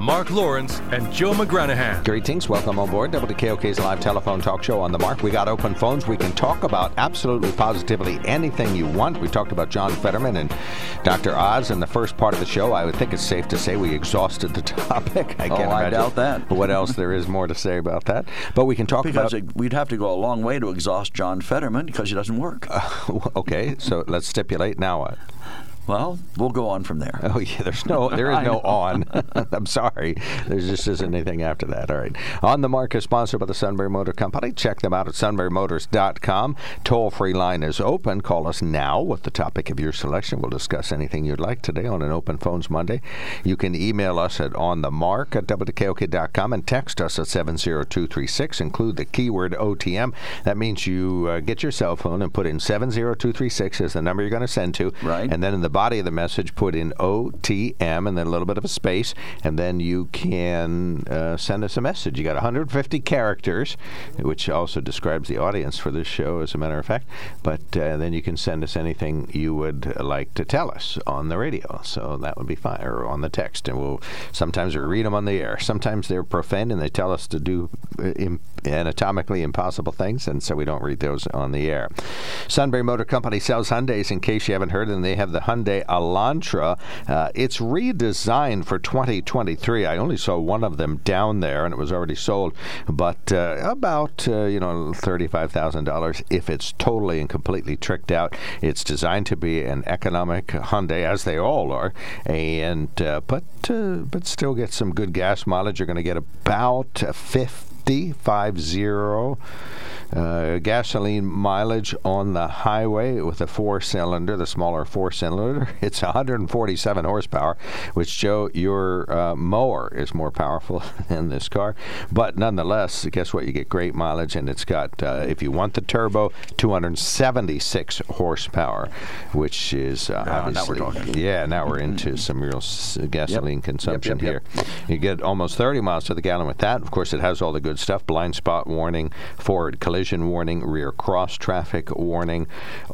[0.00, 2.04] Mark Lawrence and Joe McGranahan.
[2.04, 2.48] Greetings.
[2.48, 5.22] Welcome on board WKOK's live telephone talk show on the mark.
[5.22, 6.06] We got open phones.
[6.06, 9.18] We can talk about absolutely positively anything you want.
[9.20, 10.52] We talked about John Fetterman and
[11.04, 11.34] Dr.
[11.36, 12.72] Oz in the first part of the show.
[12.72, 15.36] I would think it's safe to say we exhausted the topic.
[15.38, 16.50] I Oh, can't I doubt that.
[16.50, 18.26] what else there is more to say about that.
[18.54, 19.48] But we can talk Because about.
[19.50, 22.38] it, we'd have to go a long way to exhaust John Fetterman because he doesn't
[22.38, 22.66] work.
[23.36, 25.18] okay, so let's stipulate now what?
[25.86, 27.20] Well, we'll go on from there.
[27.22, 29.04] Oh yeah, there's no, there is no on.
[29.52, 30.16] I'm sorry,
[30.46, 31.90] there just isn't anything after that.
[31.90, 34.52] All right, on the mark is sponsored by the Sunbury Motor Company.
[34.52, 36.56] Check them out at sunburymotors.com.
[36.84, 38.20] Toll free line is open.
[38.20, 40.40] Call us now with the topic of your selection.
[40.40, 43.00] We'll discuss anything you'd like today on an Open Phones Monday.
[43.44, 48.60] You can email us at onthemark at wkok.com and text us at 70236.
[48.60, 50.14] Include the keyword OTM.
[50.44, 54.22] That means you uh, get your cell phone and put in 70236 as the number
[54.22, 54.92] you're going to send to.
[55.02, 55.30] Right.
[55.30, 58.46] And then in the body of the message, put in OTM and then a little
[58.46, 62.16] bit of a space, and then you can uh, send us a message.
[62.16, 63.76] You got 150 characters,
[64.18, 67.06] which also describes the audience for this show, as a matter of fact.
[67.42, 71.28] But uh, then you can send us anything you would like to tell us on
[71.28, 71.80] the radio.
[71.82, 75.14] So that would be fine, or on the text, and we'll sometimes we read them
[75.14, 75.58] on the air.
[75.58, 78.12] Sometimes they're profane and they tell us to do uh,
[78.64, 81.90] anatomically impossible things, and so we don't read those on the air.
[82.46, 84.12] Sunbury Motor Company sells Hyundais.
[84.12, 86.78] In case you haven't heard, and they have the Hyundai Elantra.
[87.08, 89.86] Uh, it's redesigned for 2023.
[89.86, 92.54] I only saw one of them down there, and it was already sold,
[92.88, 98.12] but uh, about uh, you know thirty-five thousand dollars if it's totally and completely tricked
[98.12, 98.36] out.
[98.60, 101.92] It's designed to be an economic Hyundai, as they all are,
[102.26, 105.80] and uh, but uh, but still get some good gas mileage.
[105.80, 109.38] You're going to get about uh, 50, five zero
[110.12, 115.68] uh, gasoline mileage on the highway with a four cylinder, the smaller four cylinder.
[115.80, 117.56] It's 147 horsepower,
[117.94, 121.74] which, Joe, your uh, mower is more powerful than this car.
[122.10, 123.44] But nonetheless, guess what?
[123.46, 128.88] You get great mileage, and it's got, uh, if you want the turbo, 276 horsepower,
[129.32, 130.78] which is uh, Ah, now we're obviously.
[130.78, 131.14] talking.
[131.18, 134.64] Yeah, now we're into some real s- gasoline consumption yep, here.
[134.88, 136.80] You get almost 30 miles to the gallon with that.
[136.82, 140.90] Of course, it has all the good stuff blind spot warning, forward collision warning, rear
[140.90, 142.46] cross traffic warning,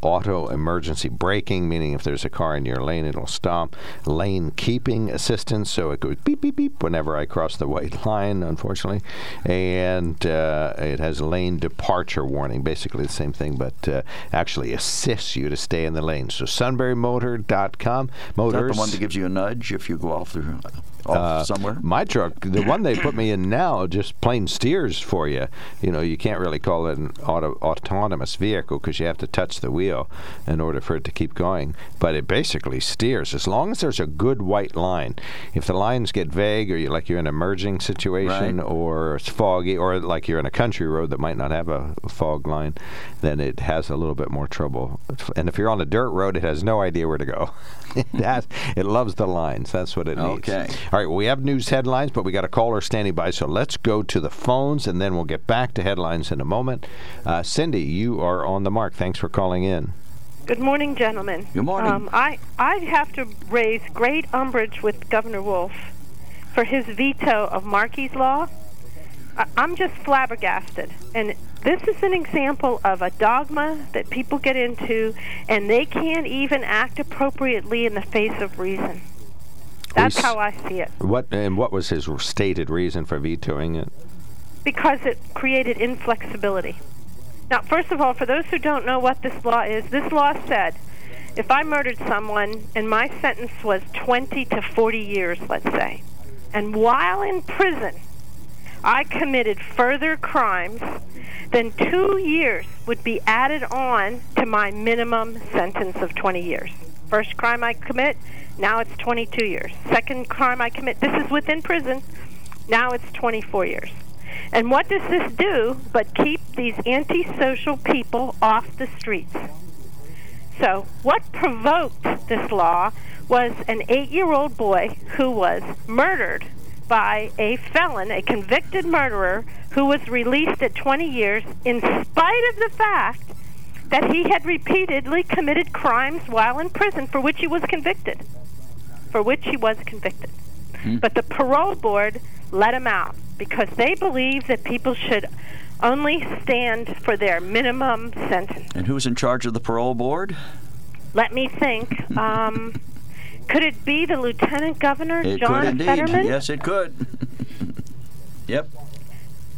[0.02, 5.10] auto emergency braking, meaning if there's a car in your lane, it'll stop, lane keeping
[5.10, 9.00] assistance, so it goes beep, beep, beep whenever I cross the white line, unfortunately.
[9.44, 15.36] And uh, it has lane departure warning, basically the same thing, but uh, actually assists
[15.36, 16.28] you to stay in the lane.
[16.28, 18.08] So sunburymotor.com.
[18.08, 18.76] Is that Motors.
[18.76, 20.60] the one that gives you a nudge if you go off the
[21.06, 21.78] Uh, somewhere.
[21.80, 25.48] My truck, the one they put me in now, just plain steers for you.
[25.80, 29.26] You know, you can't really call it an auto, autonomous vehicle because you have to
[29.26, 30.08] touch the wheel
[30.46, 31.74] in order for it to keep going.
[31.98, 35.16] But it basically steers as long as there's a good white line.
[35.54, 38.66] If the lines get vague, or you like you're in a merging situation, Right.
[38.66, 41.94] or it's foggy, or like you're in a country road that might not have a,
[42.08, 42.74] fog line,
[43.20, 45.00] then it has a little bit more trouble.
[45.36, 47.50] And if you're on a dirt road, it has no idea where to go.
[47.94, 49.72] it loves the lines.
[49.72, 50.48] That's what it needs.
[50.48, 50.68] Okay.
[50.92, 53.46] All right, well, we have news headlines, but we got a caller standing by, so
[53.46, 56.84] let's go to the phones, and then we'll get back to headlines in a moment.
[57.24, 58.94] Uh, Cindy, you are on the mark.
[58.94, 59.92] Thanks for calling in.
[60.46, 61.46] Good morning, gentlemen.
[61.54, 61.92] Good morning.
[61.92, 65.70] Um, I, I have to raise great umbrage with Governor Wolf
[66.52, 68.48] for his veto of Markey's law.
[69.38, 70.90] I, I'm just flabbergasted.
[71.14, 75.14] And this is an example of a dogma that people get into,
[75.48, 79.02] and they can't even act appropriately in the face of reason.
[79.94, 80.90] That's s- how I see it.
[80.98, 83.92] What and what was his stated reason for vetoing it?
[84.62, 86.78] because it created inflexibility.
[87.50, 90.34] Now, first of all, for those who don't know what this law is, this law
[90.46, 90.74] said
[91.34, 96.02] if I murdered someone and my sentence was 20 to 40 years, let's say,
[96.52, 97.94] and while in prison
[98.84, 100.82] I committed further crimes,
[101.52, 106.70] then two years would be added on to my minimum sentence of 20 years.
[107.08, 108.16] First crime I commit,
[108.60, 109.72] now it's 22 years.
[109.88, 112.02] Second crime I commit, this is within prison,
[112.68, 113.90] now it's 24 years.
[114.52, 119.34] And what does this do but keep these antisocial people off the streets?
[120.60, 122.92] So, what provoked this law
[123.28, 126.46] was an eight year old boy who was murdered
[126.86, 132.56] by a felon, a convicted murderer, who was released at 20 years in spite of
[132.56, 133.22] the fact
[133.86, 138.20] that he had repeatedly committed crimes while in prison for which he was convicted.
[139.10, 140.30] For which he was convicted.
[141.00, 142.20] But the parole board
[142.52, 145.26] let him out because they believe that people should
[145.82, 148.68] only stand for their minimum sentence.
[148.74, 150.36] And who's in charge of the parole board?
[151.14, 152.04] Let me think.
[152.16, 152.74] Um,
[153.48, 155.84] could it be the lieutenant governor, It John could indeed.
[155.86, 156.26] Fetterman?
[156.26, 156.94] Yes, it could.
[158.46, 158.68] yep.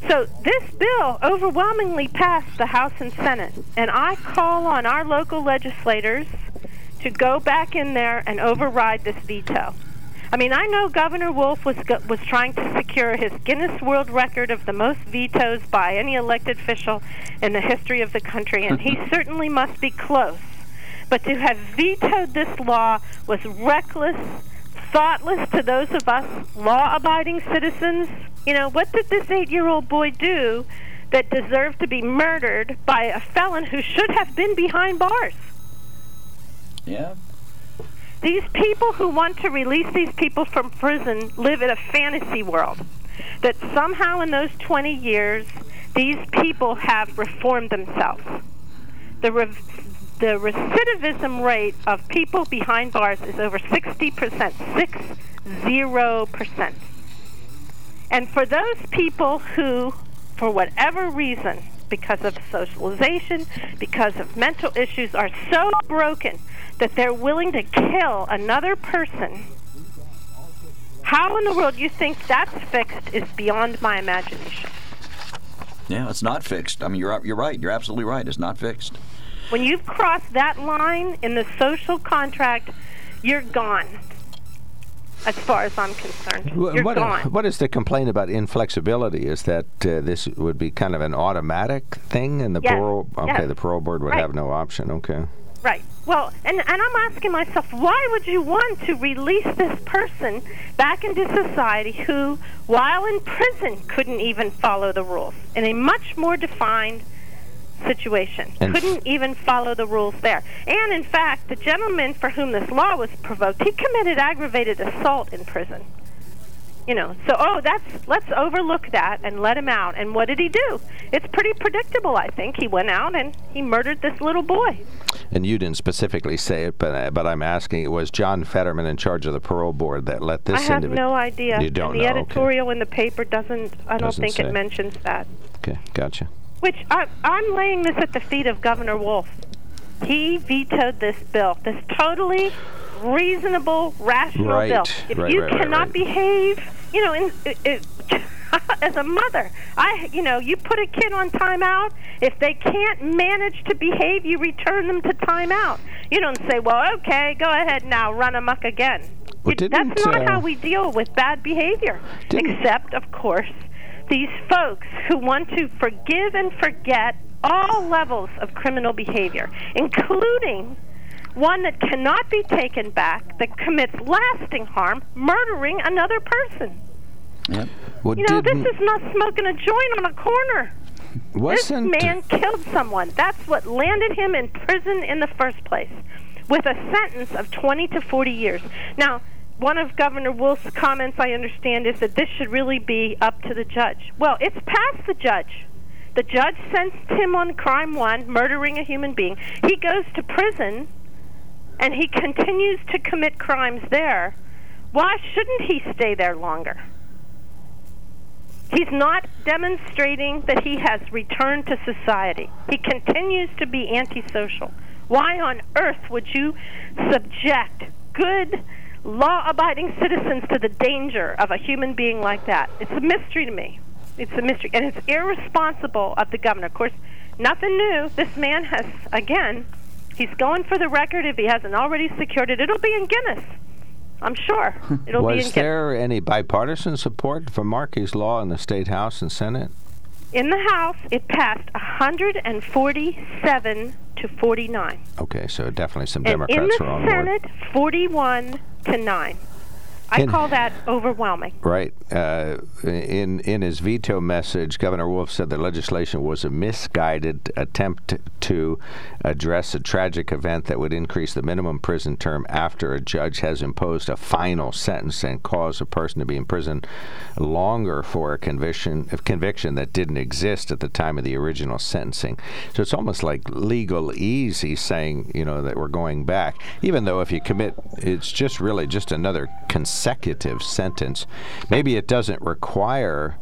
[0.09, 5.43] So this bill overwhelmingly passed the House and Senate, and I call on our local
[5.43, 6.27] legislators
[7.03, 9.75] to go back in there and override this veto.
[10.33, 14.09] I mean, I know Governor Wolf was go- was trying to secure his Guinness World
[14.09, 17.03] Record of the most vetoes by any elected official
[17.43, 20.39] in the history of the country, and he certainly must be close.
[21.11, 24.17] But to have vetoed this law was reckless,
[24.91, 28.09] thoughtless to those of us law abiding citizens.
[28.47, 30.65] You know, what did this eight year old boy do
[31.11, 35.35] that deserved to be murdered by a felon who should have been behind bars?
[36.85, 37.15] Yeah.
[38.23, 42.79] These people who want to release these people from prison live in a fantasy world.
[43.43, 45.47] That somehow in those 20 years,
[45.95, 48.23] these people have reformed themselves.
[49.21, 49.57] The, re-
[50.19, 54.13] the recidivism rate of people behind bars is over 60%,
[55.45, 56.75] 60%.
[58.11, 59.95] And for those people who,
[60.37, 61.63] for whatever reason,
[61.93, 63.45] because of socialization,
[63.79, 66.39] because of mental issues, are so broken
[66.79, 69.45] that they're willing to kill another person,
[71.03, 74.71] how in the world you think that's fixed is beyond my imagination.
[75.89, 76.83] Yeah, it's not fixed.
[76.83, 77.61] I mean, you're you're right.
[77.61, 78.27] You're absolutely right.
[78.27, 78.97] It's not fixed.
[79.51, 82.71] When you've crossed that line in the social contract,
[83.23, 83.87] you're gone.
[85.25, 87.31] As far as I'm concerned, you're what, gone.
[87.33, 89.27] what is the complaint about inflexibility?
[89.27, 93.07] Is that uh, this would be kind of an automatic thing, and the Yes, parole
[93.17, 93.49] okay, yes.
[93.49, 94.21] the parole board would Right.
[94.21, 94.91] have no option.
[94.91, 95.25] Okay.
[95.63, 95.83] Right.
[96.07, 100.43] Well, and, and I'm asking myself, why would you want to release this person
[100.77, 106.17] back into society who, while in prison, couldn't even follow the rules in a much
[106.17, 107.03] more defined
[107.87, 108.53] situation?
[108.61, 110.43] And- couldn't even follow the rules there.
[110.67, 115.33] And in fact, the gentleman for whom this law was provoked, he committed aggravated assault
[115.33, 115.85] in prison.
[116.89, 119.97] You know, so oh, that's let's overlook that and let him out.
[119.97, 120.81] And what did he do?
[121.13, 122.57] It's pretty predictable, I think.
[122.59, 124.81] He went out and he murdered this little boy.
[125.31, 128.97] And you didn't specifically say it, but uh, but I'm asking, was John Fetterman in
[128.97, 131.61] charge of the parole board that let this I have individ- no idea.
[131.61, 132.19] You don't and the know, okay.
[132.19, 133.75] editorial in the paper doesn't.
[133.87, 134.45] I don't Doesn't think say.
[134.47, 135.29] it mentions that.
[135.59, 136.29] Okay, gotcha.
[136.63, 139.29] Which I, I'm laying this at the feet of Governor Wolf.
[140.05, 141.59] He vetoed this bill.
[141.65, 142.53] This totally
[143.03, 144.85] reasonable, rational Right, bill.
[145.09, 146.61] If right, you right, cannot behave,
[146.93, 147.87] you know, in, it, it,
[148.81, 151.95] as a mother, I, you know, you put a kid on timeout.
[152.21, 155.81] If they can't manage to behave, you return them to timeout.
[156.13, 159.03] You don't say, "Well, okay, go ahead now, run amok again."
[159.43, 161.99] Well, It- That's didn't, uh, how we deal with bad behavior.
[162.33, 163.51] Except, of course,
[164.13, 170.77] these folks who want to forgive and forget all levels of criminal behavior, including
[171.35, 176.79] one that cannot be taken back, that commits lasting harm, murdering another person.
[177.49, 177.69] Yep.
[178.05, 180.75] Well, You know, this is not smoking a joint on a corner.
[181.35, 183.11] wasn't This man killed someone.
[183.17, 185.91] That's what landed him in prison in the first place,
[186.51, 188.61] with a sentence of 20 to 40 years.
[188.99, 189.23] Now,
[189.63, 193.55] one of Governor Wolf's comments, I understand, is that this should really be up to
[193.55, 194.13] the judge.
[194.19, 195.67] Well, it's past the judge.
[196.17, 199.37] The judge sentenced him on crime one, murdering a human being.
[199.65, 200.89] He goes to prison,
[201.79, 204.35] and he continues to commit crimes there.
[204.91, 206.83] Why shouldn't he stay there longer?
[208.73, 212.51] He's not demonstrating that he has returned to society.
[212.69, 214.73] He continues to be antisocial.
[215.09, 216.55] Why on earth would you
[217.11, 218.63] subject good,
[219.05, 222.71] law abiding citizens to the danger of a human being like that?
[222.81, 223.81] It's a mystery to me.
[224.19, 224.71] It's a mystery.
[224.73, 226.67] And it's irresponsible of the governor.
[226.67, 226.93] Of course,
[227.39, 228.11] nothing new.
[228.15, 229.67] This man has, again,
[230.17, 231.25] he's going for the record.
[231.25, 233.45] If he hasn't already secured it, it'll be in Guinness.
[234.21, 234.75] I'm sure.
[235.07, 235.53] It'll be in was Guinness.
[235.55, 239.73] there any bipartisan support for Markey's law in the state house and senate?
[240.33, 245.01] In the House, it passed 147 to 49.
[245.21, 247.13] Okay, so definitely some And Democrats were on board.
[247.13, 249.37] In the Senate, 41 to 9.
[250.13, 251.59] I call that overwhelming.
[251.63, 251.95] Right.
[252.11, 258.15] Uh, in in his veto message, Governor Wolf said the legislation was a misguided attempt
[258.41, 258.79] to
[259.25, 263.63] address a tragic event that would increase the minimum prison term after a judge has
[263.63, 266.83] imposed a final sentence and cause a person to be in prison
[267.39, 271.79] longer for a conviction a conviction that didn't exist at the time of the original
[271.79, 272.39] sentencing.
[272.75, 277.33] So it's almost like legalese saying, you know, that we're going back, even though if
[277.33, 279.49] you commit, it's just really just another
[280.03, 281.27] consecutive sentence.
[281.71, 283.37] Maybe it doesn't require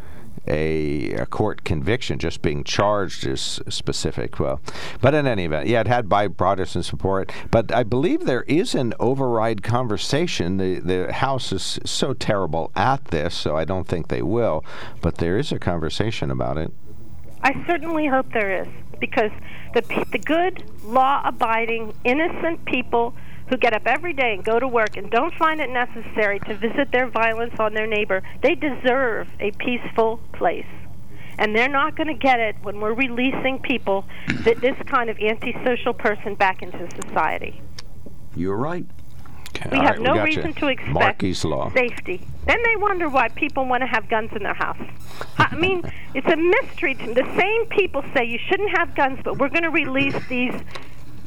[0.47, 4.39] a, a court conviction, just being charged is specific.
[4.39, 4.61] Well,
[5.01, 7.33] but in any event, yeah, it had bipartisan support.
[7.51, 10.59] But I believe there is an override conversation.
[10.59, 14.63] The the House is so terrible at this, so I don't think they will.
[15.01, 16.73] But there is a conversation about it.
[17.43, 19.31] I certainly hope there is, because
[19.73, 19.81] the,
[20.13, 23.15] the good, law abiding, innocent people
[23.51, 26.55] who get up every day and go to work and don't find it necessary to
[26.57, 30.67] visit their violence on their neighbor, they deserve a peaceful place.
[31.37, 34.05] And they're not going to get it when we're releasing people,
[34.45, 37.61] that this kind of antisocial person, back into society.
[38.37, 38.87] You're right.
[39.57, 40.53] Okay, We all have right, no got reason you.
[40.55, 41.73] to expect Markey's law.
[41.73, 42.25] safety.
[42.47, 44.81] Then they wonder why people want to have guns in their house.
[45.39, 45.83] I mean,
[46.15, 47.15] it's a mystery to me.
[47.15, 50.55] The same people say you shouldn't have guns, but we're going to release these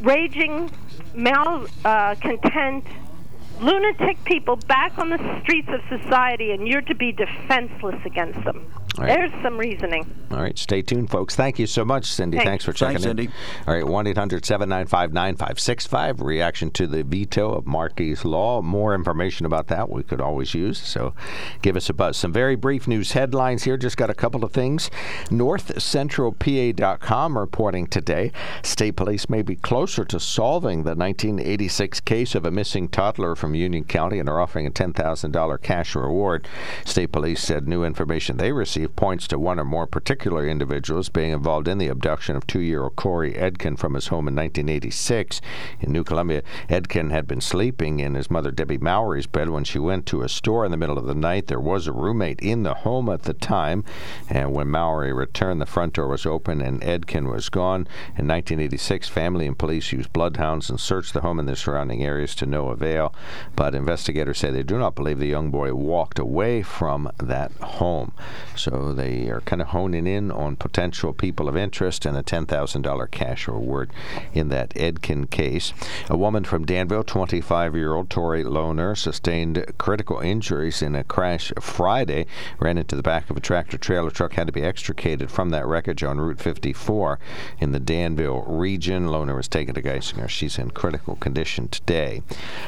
[0.02, 0.72] raging,
[1.14, 8.00] malcontent, uh, lunatic people back on the streets of society, and you're to be defenseless
[8.06, 8.66] against them.
[8.98, 9.14] All right.
[9.14, 10.06] There's some reasoning.
[10.30, 11.36] All right, stay tuned, folks.
[11.36, 12.38] Thank you so much, Cindy.
[12.38, 12.50] Thanks.
[12.50, 13.18] Thanks for checking Thanks, in.
[13.18, 13.34] Cindy.
[13.68, 16.22] All right, 1 800 795 9565.
[16.22, 18.62] Reaction to the veto of Markey's Law.
[18.62, 21.16] More information about that we could always use, so
[21.64, 22.18] give us a buzz.
[22.18, 23.78] Some very brief news headlines here.
[23.78, 24.92] Just got a couple of things.
[25.26, 28.32] NorthCentralPA.com reporting today
[28.64, 33.56] state police may be closer to solving the 1986 case of a missing toddler from
[33.56, 36.48] Union County and are offering a $10,000 cash reward.
[36.86, 41.32] State police said new information they received points to one or more particular individuals being
[41.32, 45.42] involved in the abduction of two year old Corey Edkin from his home in 1986.
[45.80, 49.80] In New Columbia, Edkin had been sleeping in his mother Debbie Mowry's bed when she
[49.80, 51.48] went to a store in the middle of the night.
[51.48, 53.84] There was a roommate in the home at the time,
[54.30, 57.88] and when Mowry returned, the front door was open and Edkin was gone.
[58.18, 62.36] In 1986, family and police used bloodhounds and searched the home and the surrounding areas
[62.36, 63.14] to no avail.
[63.56, 68.14] But investigators say they do not believe the young boy walked away from that home.
[68.56, 73.12] So they are kind of honing in on potential people of interest and a $10,000
[73.12, 73.92] cash reward
[74.34, 75.74] in that Edkin case.
[76.10, 81.52] A woman from Danville, 25 year old Tori Lohner, sustained critical injuries in a crash
[81.60, 82.26] Friday,
[82.60, 85.66] ran into the back of a tractor trailer truck, had to be extricated from that
[85.66, 87.20] wreckage on Route 54
[87.60, 89.08] in the Danville region.
[89.08, 90.30] Lohner was taken to Geisinger.
[90.30, 92.24] She's in critical condition today.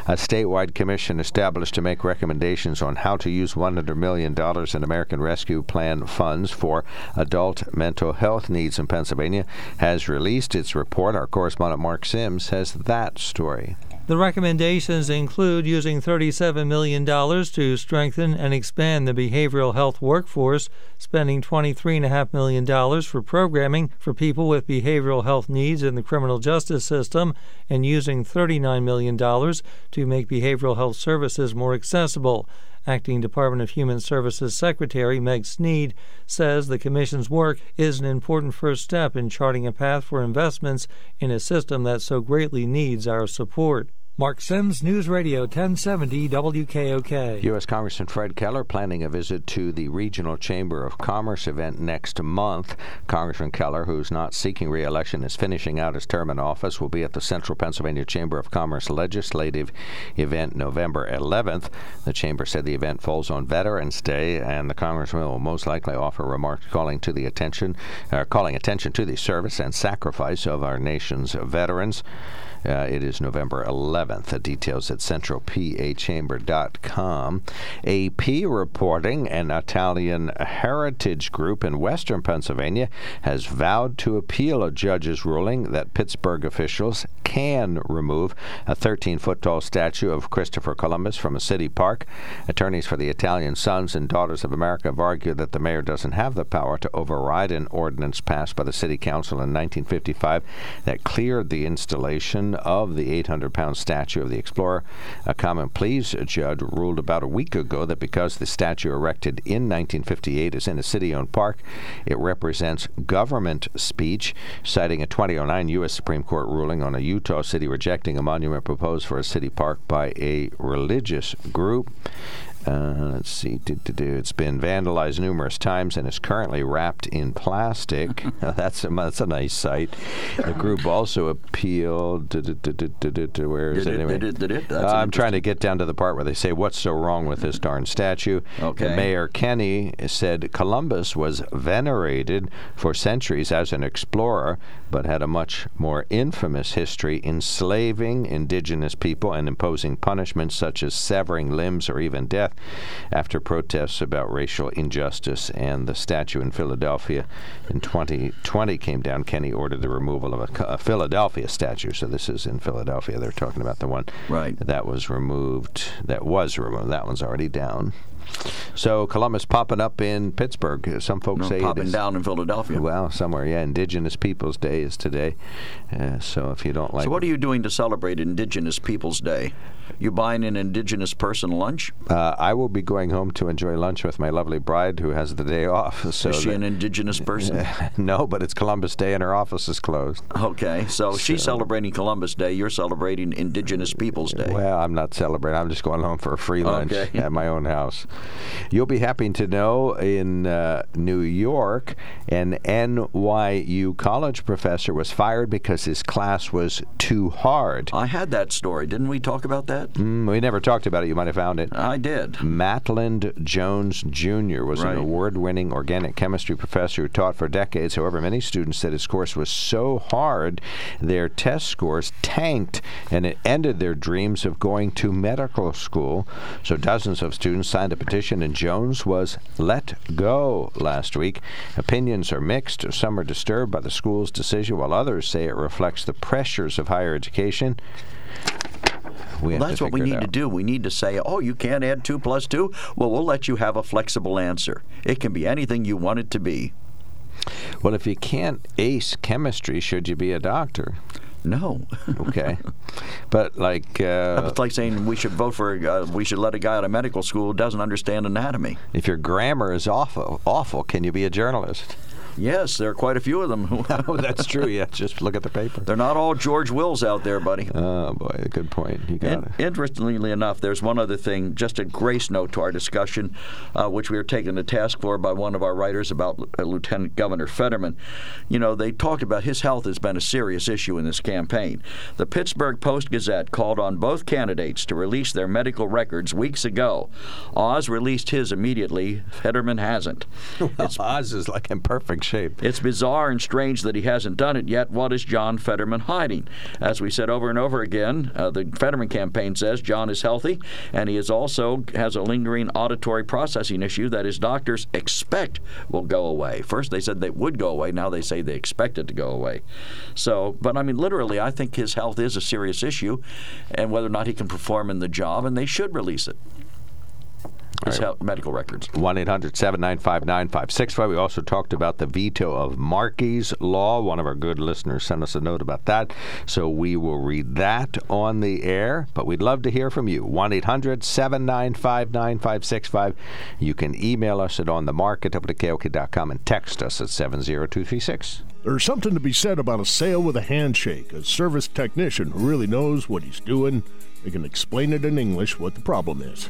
[0.08, 4.36] A statewide commission established to make recommendations on how to use $100 million
[4.74, 6.84] in American Rescue Plan funds for
[7.16, 9.46] adult mental health needs in Pennsylvania
[9.78, 11.16] has released its report.
[11.16, 13.78] Our correspondent Mark Sims has that story.
[14.08, 20.70] The recommendations include using $37 million to strengthen and expand the behavioral health workforce,
[21.00, 26.86] spending $23.5 million for programming for people with behavioral health needs in the criminal justice
[26.86, 27.34] system,
[27.68, 32.48] and using $39 million to make behavioral health services more accessible.
[32.88, 35.96] Acting Department of Human Services Secretary Meg Snead
[36.28, 40.88] says the Commission's work is an important first step in charting a path for investments
[41.20, 43.90] in a system that so greatly needs our support.
[44.18, 47.44] Mark Sims, News Radio 1070 WKOK.
[47.44, 47.66] U.S.
[47.66, 52.78] Congressman Fred Keller planning a visit to the Regional Chamber of Commerce event next month.
[53.08, 57.04] Congressman Keller, who's not seeking re-election, is finishing out his term in office, will be
[57.04, 59.70] at the Central Pennsylvania Chamber of Commerce legislative
[60.16, 61.70] event November 11th.
[62.06, 65.94] The chamber said the event falls on Veterans Day, and the congressman will most likely
[65.94, 67.76] offer remarks calling to the attention,
[68.14, 72.02] uh, calling attention to the service and sacrifice of our nation's veterans.
[72.66, 74.26] Uh, it is November 11th.
[74.26, 77.44] The details at centralpachamber.com.
[77.86, 82.90] AP reporting an Italian heritage group in western Pennsylvania
[83.22, 88.34] has vowed to appeal a judge's ruling that Pittsburgh officials can remove
[88.66, 92.06] a 13 foot tall statue of Christopher Columbus from a city park.
[92.48, 96.14] Attorneys for the Italian Sons and Daughters of America have argued that the mayor doesn't
[96.14, 100.44] have the power to override an ordinance passed by the city council in 1955
[100.86, 104.84] that cleared the installation of the 800 pound statue of the explorer.
[105.26, 109.70] A common pleas judge ruled about a week ago that because the statue erected in
[109.70, 111.60] 1958 is in a city owned park,
[112.06, 114.34] it represents government speech,
[114.64, 115.94] citing a 2009 U.S.
[115.94, 119.80] Supreme Court ruling on a Utah city rejecting a monument proposed for a city park
[119.88, 121.92] by a religious group.
[122.68, 123.60] Uh, let's see.
[123.66, 128.24] It's been vandalized numerous times and is currently wrapped in plastic.
[128.42, 129.94] that's a that's a nice sight.
[130.38, 132.34] The group also appealed.
[132.34, 134.32] Where is it anyway?
[134.70, 137.26] Uh, I'm trying to get down to the part where they say what's so wrong
[137.26, 138.42] with this darn statue.
[138.60, 138.96] Okay.
[138.96, 144.58] Mayor Kenney said Columbus was venerated for centuries as an explorer,
[144.96, 150.94] but had a much more infamous history enslaving indigenous people and imposing punishments such as
[150.94, 152.54] severing limbs or even death
[153.12, 157.26] after protests about racial injustice and the statue in Philadelphia
[157.70, 159.26] in 2020 came down.
[159.26, 161.92] Kenney ordered the removal of a, a Philadelphia statue.
[161.92, 163.20] So this is in Philadelphia.
[163.20, 164.58] They're talking about the one right.
[164.60, 165.90] that was removed.
[166.06, 166.88] That was removed.
[166.88, 167.92] That one's already down.
[168.76, 171.02] So Columbus popping up in Pittsburgh.
[171.02, 172.80] Some folks no, say popping down in Philadelphia.
[172.82, 173.62] Well, somewhere, yeah.
[173.62, 175.36] Indigenous Peoples Day is today.
[175.92, 179.20] Uh, so if you don't like, so what are you doing to celebrate Indigenous Peoples
[179.22, 179.54] Day?
[180.00, 181.94] You buying an indigenous person lunch?
[182.10, 185.36] Uh, I will be going home to enjoy lunch with my lovely bride who has
[185.36, 186.12] the day off.
[186.14, 187.58] So is she an indigenous person?
[187.58, 190.24] Uh, no, but it's Columbus Day and her office is closed.
[190.36, 192.54] Okay, so, so she's celebrating Columbus Day.
[192.54, 194.52] You're celebrating Indigenous Peoples Day.
[194.52, 195.60] Well, I'm not celebrating.
[195.60, 197.18] I'm just going home for a free lunch okay.
[197.20, 198.08] at my own house.
[198.72, 201.96] You'll be happy to know in uh, New York,
[202.28, 207.90] an NYU college professor was fired because his class was too hard.
[207.94, 208.88] I had that story.
[208.88, 209.94] Didn't we talk about that?
[209.94, 211.08] Mm, we never talked about it.
[211.08, 211.70] You might have found it.
[211.76, 212.42] I did.
[212.44, 214.64] Maitland Jones Jr.
[214.64, 214.94] was right.
[214.94, 217.96] an award winning organic chemistry professor who taught for decades.
[217.96, 220.62] However, many students said his course was so hard,
[221.00, 226.28] their test scores tanked, and it ended their dreams of going to medical school.
[226.64, 231.42] So dozens of students signed a petition, and Jones was let go last week.
[231.76, 232.92] Opinions are mixed.
[232.94, 236.88] Some are disturbed by the school's decision, while others say it reflects the pressures of
[236.88, 237.78] higher education.
[239.44, 240.48] We well, that's what we need to do.
[240.48, 242.72] We need to say, oh, you can't add 2 plus 2?
[242.96, 244.84] Well, we'll let you have a flexible answer.
[245.04, 246.72] It can be anything you want it to be.
[247.84, 250.96] Well, if you can't ace chemistry, should you be a doctor?
[251.46, 251.82] No.
[252.28, 252.58] okay.
[253.30, 256.60] But like, uh, it's like saying we should vote for, uh, we should let a
[256.60, 258.78] guy out of medical school who doesn't understand anatomy.
[258.94, 261.96] If your grammar is awful, awful, can you be a journalist?
[262.38, 263.68] Yes, there are quite a few of them.
[264.08, 264.68] oh, that's true.
[264.68, 265.82] Yeah, just look at the paper.
[265.82, 267.70] They're not all George Wills out there, buddy.
[267.74, 269.02] Oh boy, good point.
[269.10, 269.52] You got it.
[269.58, 273.36] Interestingly enough, there's one other thing, just a grace note to our discussion,
[273.76, 276.64] uh, which we were taken to task for by one of our writers about uh,
[276.64, 277.96] Lieutenant Governor Fetterman.
[278.50, 281.82] You know, they talked about his health has been a serious issue in this campaign.
[282.18, 287.10] The Pittsburgh Post Gazette called on both candidates to release their medical records weeks ago.
[287.56, 289.24] Oz released his immediately.
[289.32, 290.26] Fetterman hasn't.
[290.78, 292.62] Well, Oz is like in perfect shape.
[292.64, 294.92] It's bizarre and strange that he hasn't done it yet.
[294.92, 296.48] What is John Fetterman hiding?
[296.82, 300.60] As we said over and over again, uh, the Fetterman campaign says John is healthy,
[300.92, 305.60] and he is also has a lingering auditory processing issue that his doctors expect
[305.90, 306.62] will go away.
[306.62, 307.92] First they said they would go away.
[307.92, 309.62] Now they say they expect it to go away.
[310.16, 313.22] So, but I mean, literally, I think his health is a serious issue,
[313.72, 316.38] and whether or not he can perform in the job, and they should release it.
[317.86, 318.88] His health, medical records.
[318.94, 321.10] 1 800 795 9565.
[321.10, 324.02] We also talked about the veto of Markey's Law.
[324.02, 326.14] One of our good listeners sent us a note about that.
[326.46, 329.08] So we will read that on the air.
[329.14, 330.24] But we'd love to hear from you.
[330.24, 333.16] 1 800 795 9565.
[333.60, 338.44] You can email us at onthemark at wkok.com and text us at 70236.
[338.64, 342.48] There's something to be said about a sale with a handshake, a service technician who
[342.48, 343.84] really knows what he's doing.
[344.24, 346.50] They can explain it in English what the problem is.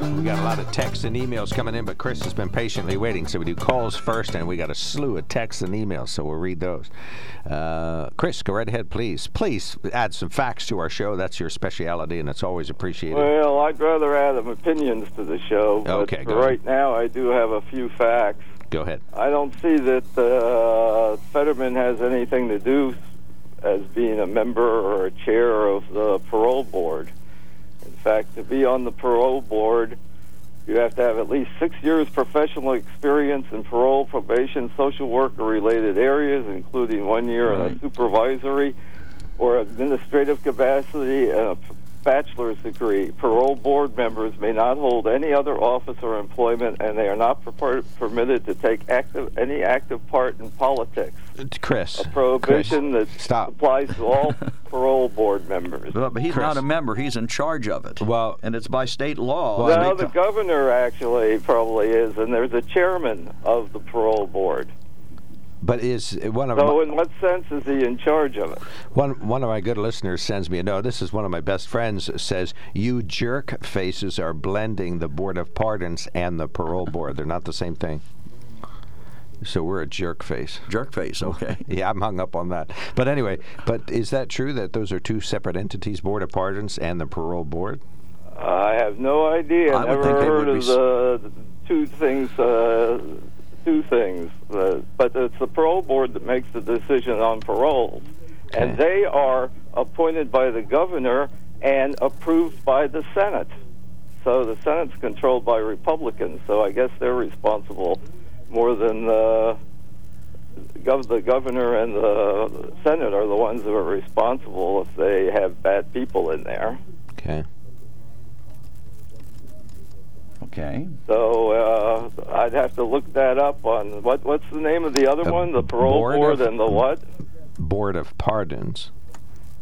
[0.00, 2.96] We got a lot of texts and emails coming in, but Chris has been patiently
[2.96, 3.26] waiting.
[3.26, 6.24] So we do calls first, and we got a slew of texts and emails, so
[6.24, 6.90] we'll read those.
[7.48, 9.26] Uh, Chris, go right ahead, please.
[9.28, 11.16] Please add some facts to our show.
[11.16, 13.16] That's your specialty, and it's always appreciated.
[13.16, 15.82] Well, I'd rather add some opinions to the show.
[15.84, 16.44] But Okay, go ahead.
[16.44, 18.44] right now, I do have a few facts.
[18.70, 19.02] Go ahead.
[19.12, 22.94] I don't see that uh, Fetterman has anything to do
[23.62, 27.12] as being a member or a chair of the parole board.
[28.02, 29.96] In fact, to be on the parole board,
[30.66, 35.38] you have to have at least six years professional experience in parole, probation, social work,
[35.38, 38.74] or related areas, including one year in a supervisory
[39.38, 41.56] or administrative capacity and a
[42.02, 43.10] bachelor's degree.
[43.12, 47.42] Parole board members may not hold any other office or employment, and they are not
[47.56, 51.16] per- permitted to take active any active part in politics.
[51.38, 52.00] Uh, Chris.
[52.00, 53.48] A prohibition Chris, that stop.
[53.48, 54.34] applies to all
[54.66, 55.92] parole board members.
[55.92, 56.42] But, but he's Chris.
[56.42, 56.94] not a member.
[56.94, 58.00] He's in charge of it.
[58.00, 59.58] Well- and it's by state law.
[59.58, 64.26] Well, Well, State the governor actually probably is, and there's a chairman of the parole
[64.26, 64.68] board.
[65.64, 68.58] But is one of So, my, in what sense is he in charge of it?
[68.94, 70.82] one one of my good listeners sends me a note.
[70.82, 75.38] This is one of my best friends says you jerk faces are blending the board
[75.38, 77.16] of pardons and the parole board.
[77.16, 78.00] They're not the same thing.
[79.44, 80.60] So we're a jerk face.
[80.68, 81.22] jerk face.
[81.22, 81.56] Okay.
[81.68, 82.70] Yeah, I'm hung up on that.
[82.94, 86.76] But anyway, but is that true that those are two separate entities, Board of Pardons
[86.78, 87.80] and the Parole Board?
[88.36, 89.74] I have no idea.
[89.74, 91.32] I would Never think they heard would of the
[91.66, 92.30] two things.
[92.38, 92.98] Uh,
[93.64, 98.02] two things, uh, but it's the parole board that makes the decision on paroles,
[98.54, 101.28] and they are appointed by the governor
[101.60, 103.48] and approved by the Senate.
[104.24, 106.40] So the Senate's controlled by Republicans.
[106.46, 108.00] So I guess they're responsible
[108.50, 109.56] more than uh,
[110.80, 115.62] gov- the governor and the Senate are the ones who are responsible if they have
[115.62, 116.78] bad people in there.
[117.12, 117.44] Okay.
[120.52, 120.86] Okay.
[121.06, 125.10] So uh, I'd have to look that up on what what's the name of the
[125.10, 125.52] other The one?
[125.52, 127.00] The parole Board board, of- and the what?
[127.58, 128.90] Board of Pardons.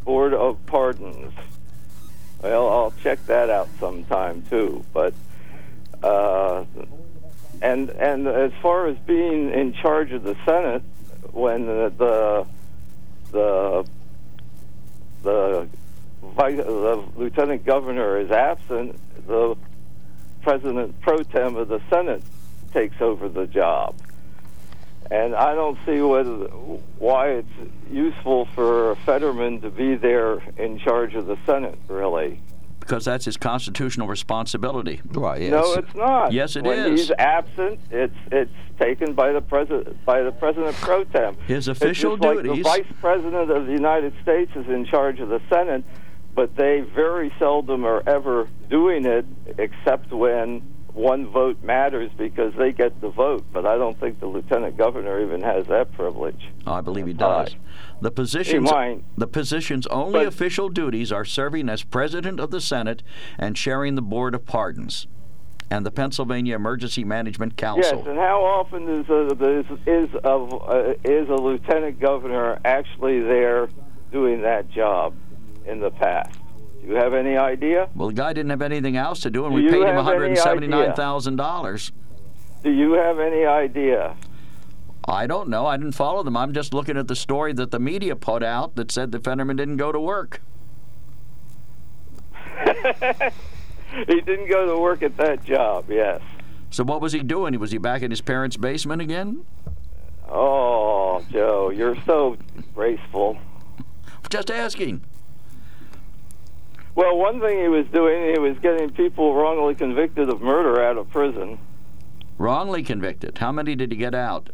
[0.03, 1.33] Board of Pardons.
[2.41, 4.83] Well, I'll check that out sometime too.
[4.93, 5.13] But
[6.03, 6.65] uh,
[7.61, 10.81] and and as far as being in charge of the Senate,
[11.31, 12.47] when the the
[13.31, 13.85] the,
[15.23, 15.67] the,
[16.25, 19.55] the lieutenant governor is absent, the
[20.41, 22.23] president pro tem of the Senate
[22.73, 23.95] takes over the job.
[25.09, 26.23] And I don't see what,
[26.99, 32.39] why it's useful for Fetterman to be there in charge of the Senate, really.
[32.79, 35.01] Because that's his constitutional responsibility.
[35.13, 35.51] Well, yes.
[35.51, 36.31] No, it's not.
[36.31, 37.01] Yes, it when is.
[37.01, 41.37] he's absent, it's it's taken by the president by the president pro tem.
[41.45, 42.43] His It's official just like.
[42.43, 45.83] The vice president of the United States is in charge of the Senate,
[46.35, 49.25] but they very seldom are ever doing it,
[49.57, 50.61] except when
[50.93, 55.21] one vote matters because they get the vote, but I don't think the lieutenant governor
[55.21, 56.49] even has that privilege.
[56.67, 57.55] I believe he does.
[58.01, 58.69] The positions,
[59.17, 63.03] the position's only But- official duties are serving as president of the Senate
[63.37, 65.07] and chairing the board of pardons
[65.69, 67.99] and the Pennsylvania Emergency Management Council.
[67.99, 73.21] Yes, and how often is a, is is a, uh, is a lieutenant governor actually
[73.21, 73.69] there
[74.11, 75.13] doing that job
[75.65, 76.37] in the past?
[76.81, 77.89] Do you have any idea?
[77.95, 81.91] Well, the guy didn't have anything else to do, and Do we paid him $179,000.
[82.63, 84.15] Do you have any idea?
[85.07, 85.65] I don't know.
[85.65, 86.37] I didn't follow them.
[86.37, 89.57] I'm just looking at the story that the media put out that said that Fetterman
[89.57, 90.41] didn't go to work.
[93.91, 95.85] He didn't go to work at that job.
[95.89, 96.21] Yes.
[96.69, 97.57] So what was he doing?
[97.59, 99.45] Was he back in his parents' basement again?
[100.29, 102.37] Oh, Joe, you're so
[102.73, 103.37] graceful.
[104.29, 105.03] Just asking.
[107.01, 110.99] Well, one thing he was doing, he was getting people wrongly convicted of murder out
[110.99, 111.57] of prison.
[112.37, 113.39] Wrongly convicted.
[113.39, 114.51] How many did he get out?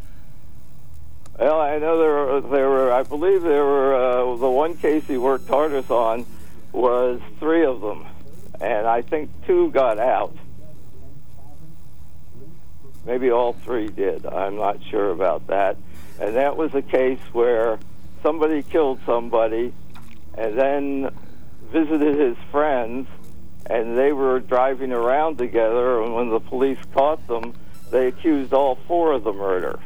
[1.38, 5.06] Well, I know there were, there were I believe there were, uh, the one case
[5.08, 6.26] he worked hardest on
[6.72, 8.06] was three of them.
[8.62, 10.34] And I think two got out.
[13.06, 14.26] Maybe all three did.
[14.26, 15.76] I'm not sure about that.
[16.18, 17.78] And that was a case where
[18.24, 19.74] somebody killed somebody
[20.38, 21.12] and then
[21.72, 23.08] visited his friends
[23.70, 27.54] and they were driving around together and when the police caught them
[27.92, 29.80] they accused all four of the murder.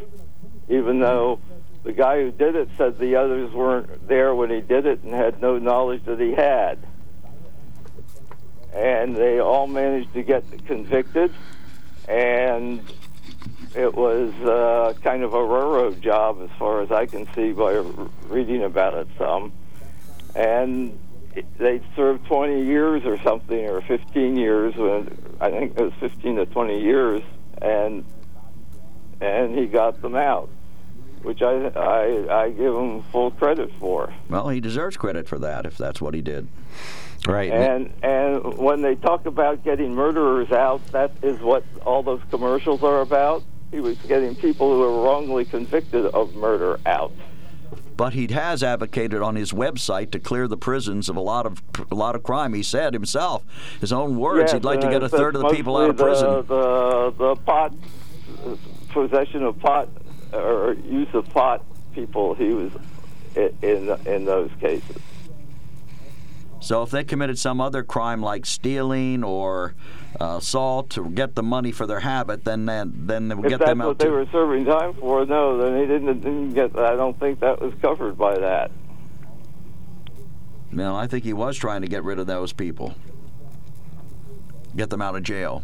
[0.70, 1.40] Even though
[1.84, 5.14] the guy who did it said the others weren't there when he did it and
[5.14, 6.80] had no knowledge that he had.
[8.74, 11.32] And they all managed to get convicted
[12.08, 12.82] and
[13.76, 17.74] it was uh, kind of a railroad job as far as I can see by
[18.28, 19.54] reading about it some.
[20.36, 20.98] And
[21.36, 25.94] it- they served 20 years or something or 15 years when I think it was
[26.00, 27.22] 15 to 20 years
[27.62, 28.04] and
[29.20, 30.50] and he got them out
[31.24, 35.66] which I I, I give him full credit for Well, he deserves credit for that
[35.66, 36.48] if that's what he did.
[37.28, 37.52] Right.
[37.52, 42.82] and and when they talk about getting murderers out that is what all those commercials
[42.84, 47.12] are about he was getting people who were wrongly convicted of murder out
[48.02, 51.62] But he has advocated on his website to clear the prisons of a lot of
[51.92, 52.56] a lot of crime.
[52.56, 53.44] He said himself,
[53.80, 55.92] his own words, Yes, he'd like to uh, get a third of the people out
[55.92, 56.28] of prison.
[56.28, 57.74] The, the, the pot,
[58.90, 59.88] possession of pot,
[60.34, 62.72] or use of pot people, he was
[63.38, 64.98] i- in, in those cases.
[66.62, 69.74] So if they committed some other crime like stealing or
[70.20, 73.50] uh, assault to get the money for their habit, then then, then they would If
[73.60, 74.12] get them out That's what they too.
[74.12, 77.74] were serving time for, no, then he didn't, didn't get I don't think that was
[77.82, 78.70] covered by that.
[80.72, 82.94] Well, I think he was trying to get rid of those people,
[84.76, 85.64] get them out of jail.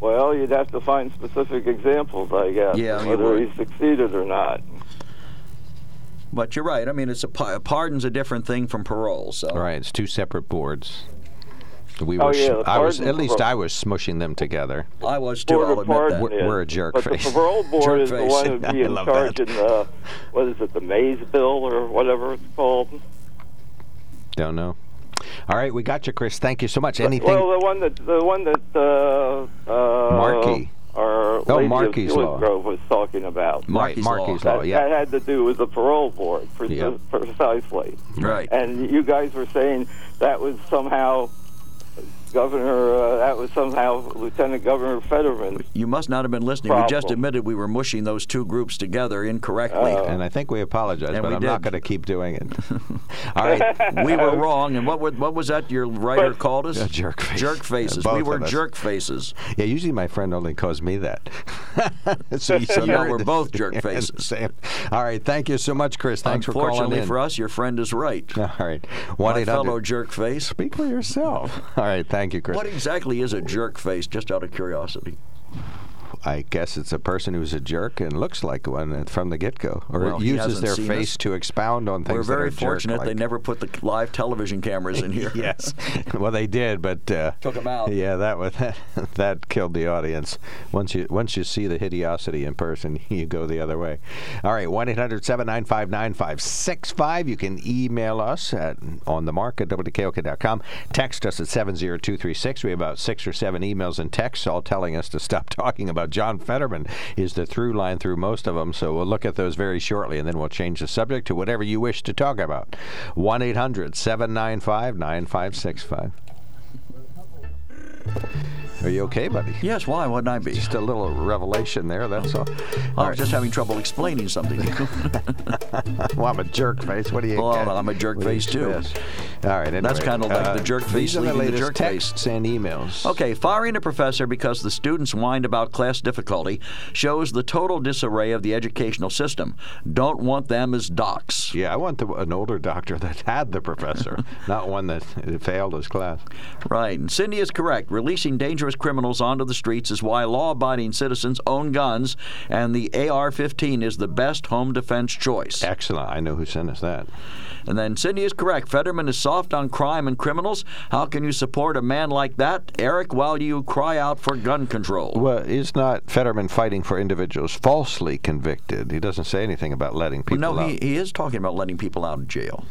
[0.00, 4.62] Well, you'd have to find specific examples, I guess, Yeah, whether he succeeded or not.
[6.32, 6.88] But you're right.
[6.88, 9.32] I mean, it's a pa- pardon's a different thing from parole.
[9.32, 11.04] So Right, it's two separate boards.
[12.00, 14.86] We Oh, were, yeah, I was at least I was smushing them together.
[15.04, 15.54] I was too.
[15.54, 16.20] Board I'll admit that.
[16.22, 17.24] We're- we're a jerk but face.
[17.24, 19.48] the parole board Jerk is the one who'd be in charge that.
[19.48, 19.88] in the,
[20.30, 22.88] what is it, the Mays Bill or whatever it's called.
[24.36, 24.76] Don't know.
[25.48, 26.38] All right, we got you, Chris.
[26.38, 27.00] Thank you so much.
[27.00, 27.26] Anything?
[27.28, 30.70] Well, the one that the one that uh, uh, Markey.
[30.98, 32.38] Or Oh, Lady Markey's of law.
[32.38, 33.64] Grove was talking about.
[33.68, 34.16] right, Markey's Law.
[34.16, 34.62] Markey's That, law.
[34.62, 34.88] Yeah.
[34.88, 36.98] that had to do with the parole board, pre- Yep.
[37.10, 37.96] precisely.
[38.18, 38.48] Right.
[38.50, 39.86] And you guys were saying
[40.18, 41.30] that was somehow
[42.32, 45.64] Governor, uh, that was somehow Lieutenant Governor Fetterman.
[45.74, 46.74] You must not have been listening.
[46.74, 49.92] We just admitted we were mushing those two groups together incorrectly.
[49.92, 50.04] Oh.
[50.04, 52.52] And I think we apologize, but we I'm not going to keep doing it.
[53.36, 54.04] All right.
[54.04, 54.76] we were wrong.
[54.76, 56.78] And what, were, what was that your writer But- call us?
[56.78, 57.40] Uh, jerk face.
[57.40, 58.04] Jerk faces.
[58.04, 59.34] Both we were jerk faces.
[59.56, 61.28] Yeah, usually my friend only calls me that.
[62.38, 64.26] so you So now we're both jerk faces.
[64.26, 64.52] same.
[64.92, 65.22] All right.
[65.24, 66.22] Thank you so much, Chris.
[66.22, 68.24] Thanks for calling Unfortunately for us, your friend is right.
[68.38, 68.84] All right.
[69.10, 70.46] My One eight fellow jerk face.
[70.46, 71.60] Speak for yourself.
[71.76, 72.06] All right.
[72.18, 72.56] Thank you, Chris.
[72.56, 75.16] What exactly is a jerk face, just out of curiosity?
[76.24, 79.82] I guess it's a person who's a jerk and looks like one from the get-go,
[79.88, 81.16] or Well, uses their face us.
[81.18, 83.16] to expound on things We're very that are fortunate they jerk-like.
[83.16, 85.32] never put the live television cameras in here.
[85.36, 85.72] yes.
[86.14, 87.92] well, they did, but uh, them out.
[87.92, 88.52] Yeah, that was
[89.14, 90.38] that killed the audience.
[90.72, 93.98] Once you once you see the hideosity in person, you go the other way.
[94.44, 100.62] All right, one 9565 You can email us at on the mark at wkok.com.
[100.92, 102.62] Text us at seven zero two three six.
[102.64, 105.88] We have about six or seven emails and texts all telling us to stop talking
[105.88, 106.86] about John Fetterman.
[107.16, 108.72] Is the through line through most of them.
[108.72, 111.62] So we'll look at those very shortly, and then we'll change the subject to whatever
[111.62, 112.76] you wish to talk about.
[113.14, 116.12] One 795 9565
[118.82, 119.54] Are you okay, buddy?
[119.60, 120.52] Yes, why wouldn't I be?
[120.52, 122.46] Just a little revelation there, that's all.
[122.96, 124.58] I was just having trouble explaining something.
[126.16, 127.10] well, I'm a jerk face.
[127.10, 127.68] What do you Well.
[127.68, 128.72] I'm a jerk What do you face, too.
[129.44, 129.80] All right, anyway.
[129.82, 132.10] That's kinda like uh, the jerk face are the the jerk face.
[132.10, 133.04] texts and emails.
[133.04, 136.60] Okay, firing a professor because the students whined about class difficulty
[136.92, 139.56] shows the total disarray of the educational system.
[139.92, 141.54] Don't want them as docs.
[141.54, 145.02] Yeah, I want the, an older doctor that had the professor, not one that
[145.42, 146.20] failed his class.
[146.68, 146.98] Right.
[146.98, 147.90] And Cindy is correct.
[147.90, 152.16] Releasing dangerous criminals onto the streets is why law abiding citizens own guns,
[152.48, 155.62] and the AR 15 is the best home defense choice.
[155.62, 156.10] Excellent.
[156.10, 157.06] I know who sent us that.
[157.66, 158.68] And then Cindy is correct.
[158.68, 160.64] Fetterman is soft on crime and criminals.
[160.90, 164.66] How can you support a man like that, Eric, while you cry out for gun
[164.66, 165.12] control?
[165.14, 168.90] Well, is not Fetterman fighting for individuals falsely convicted?
[168.90, 170.70] He doesn't say anything about letting people no, out.
[170.70, 172.64] he, he is talking about letting people out of jail.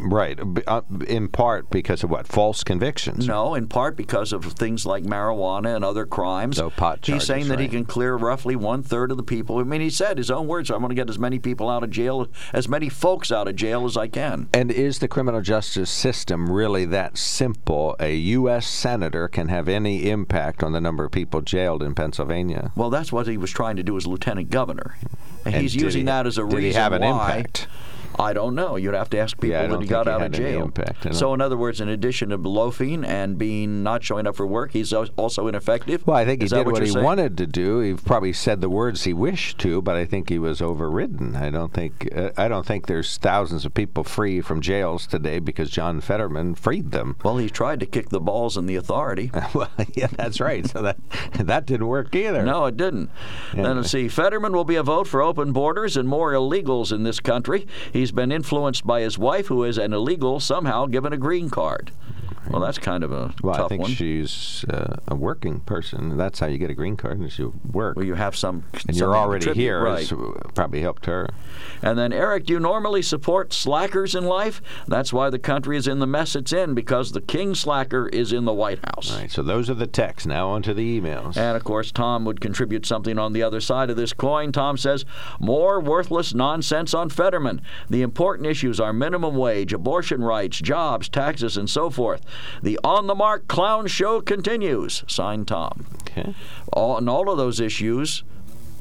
[0.00, 0.38] Right.
[0.66, 2.26] Uh, in part because of what?
[2.26, 3.26] False convictions.
[3.28, 6.56] No, in part because of things like marijuana and other crimes.
[6.56, 9.58] So pot charges, He's saying that he can clear roughly one third of the people.
[9.58, 11.84] I mean, he said his own words: "I'm going to get as many people out
[11.84, 15.40] of jail, as many folks out of jail as I can." And is the criminal
[15.40, 17.94] justice system really that simple?
[18.00, 18.66] A U.S.
[18.66, 22.72] senator can have any impact on the number of people jailed in Pennsylvania.
[22.74, 24.96] Well, that's what he was trying to do as lieutenant governor.
[25.44, 27.36] And, And he's using he- that as a did he reason have an why.
[27.36, 27.66] impact?
[28.18, 28.76] I don't know.
[28.76, 30.62] You'd have to ask people Yeah, that he got out of jail.
[30.62, 34.46] impact, So, in other words, in addition to loafing and being not showing up for
[34.46, 36.06] work, he's also ineffective.
[36.06, 37.04] Well, I think he Is that did what, you're he saying?
[37.04, 37.80] wanted to do.
[37.80, 41.36] He probably said the words he wished to, but I think he was overridden.
[41.36, 45.38] I don't think uh, I don't think there's thousands of people free from jails today
[45.38, 47.16] because John Fetterman freed them.
[47.24, 49.30] Well, he tried to kick the balls in the authority.
[49.54, 50.66] well, yeah, that's right.
[50.66, 50.98] So that
[51.34, 52.42] that didn't work either.
[52.42, 53.10] No, it didn't.
[53.54, 54.08] Then let's see.
[54.08, 57.66] Fetterman will be a vote for open borders and more illegals in this country.
[58.02, 61.92] He's been influenced by his wife, who is an illegal, somehow given a green card.
[62.50, 63.90] Well, that's kind of a Well, tough I think one.
[63.92, 66.16] she's uh, a working person.
[66.16, 67.96] That's how you get a green card is you work.
[67.96, 68.64] well, you have some.
[68.88, 69.82] and you're already here.
[69.82, 70.10] right?
[70.54, 71.28] Probably helped her.
[71.82, 74.60] And then, Eric, do you normally support slackers in life?
[74.88, 78.32] That's why the country is in the mess it's in, because the king slacker is
[78.32, 79.12] in the White House.
[79.12, 79.30] All right.
[79.30, 80.26] So those are the texts.
[80.26, 81.36] Now on to the emails.
[81.36, 84.52] And of course, Tom would contribute something on the other side of this coin.
[84.52, 85.04] Tom says,
[85.40, 87.62] More worthless nonsense on Fetterman.
[87.88, 92.22] The important issues are minimum wage, abortion rights, jobs, taxes, and so forth.
[92.62, 95.04] The on the mark clown show continues.
[95.06, 95.86] Signed Tom.
[96.02, 96.34] okay.
[96.72, 98.24] All, and all of those issues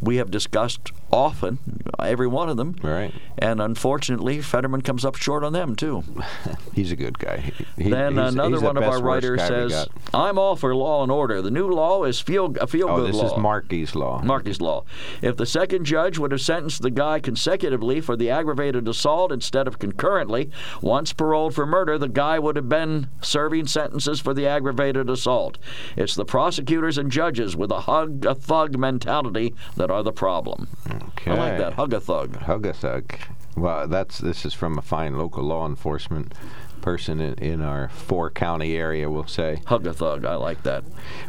[0.01, 1.59] we have discussed often,
[1.99, 2.75] every one of them.
[2.81, 3.13] Right.
[3.37, 6.03] And unfortunately, Fetterman comes up short on them, too.
[6.73, 7.51] He's a good guy.
[7.77, 9.87] He- Then he's- another he's one of our writers says.
[10.13, 11.41] I'm all for law and order.
[11.41, 14.21] The new law is feel, a feel Oh, good this is Markey's law.
[14.23, 14.85] Markey's Law.
[15.21, 19.67] If the second judge would have sentenced the guy consecutively for the aggravated assault instead
[19.67, 20.49] of concurrently,
[20.81, 25.57] once paroled for murder, the guy would have been serving sentences for the aggravated assault.
[25.95, 30.67] It's the prosecutors and judges with a hug a thug mentality that are the problem.
[30.89, 31.31] Okay.
[31.31, 31.73] I like that.
[31.73, 32.35] Hug a thug.
[32.37, 33.13] Hug a thug.
[33.55, 36.33] Well, that's this is from a fine local law enforcement
[36.81, 39.09] person in, in our four county area.
[39.09, 39.61] We'll say.
[39.65, 40.25] Hug a thug.
[40.25, 40.83] I like that.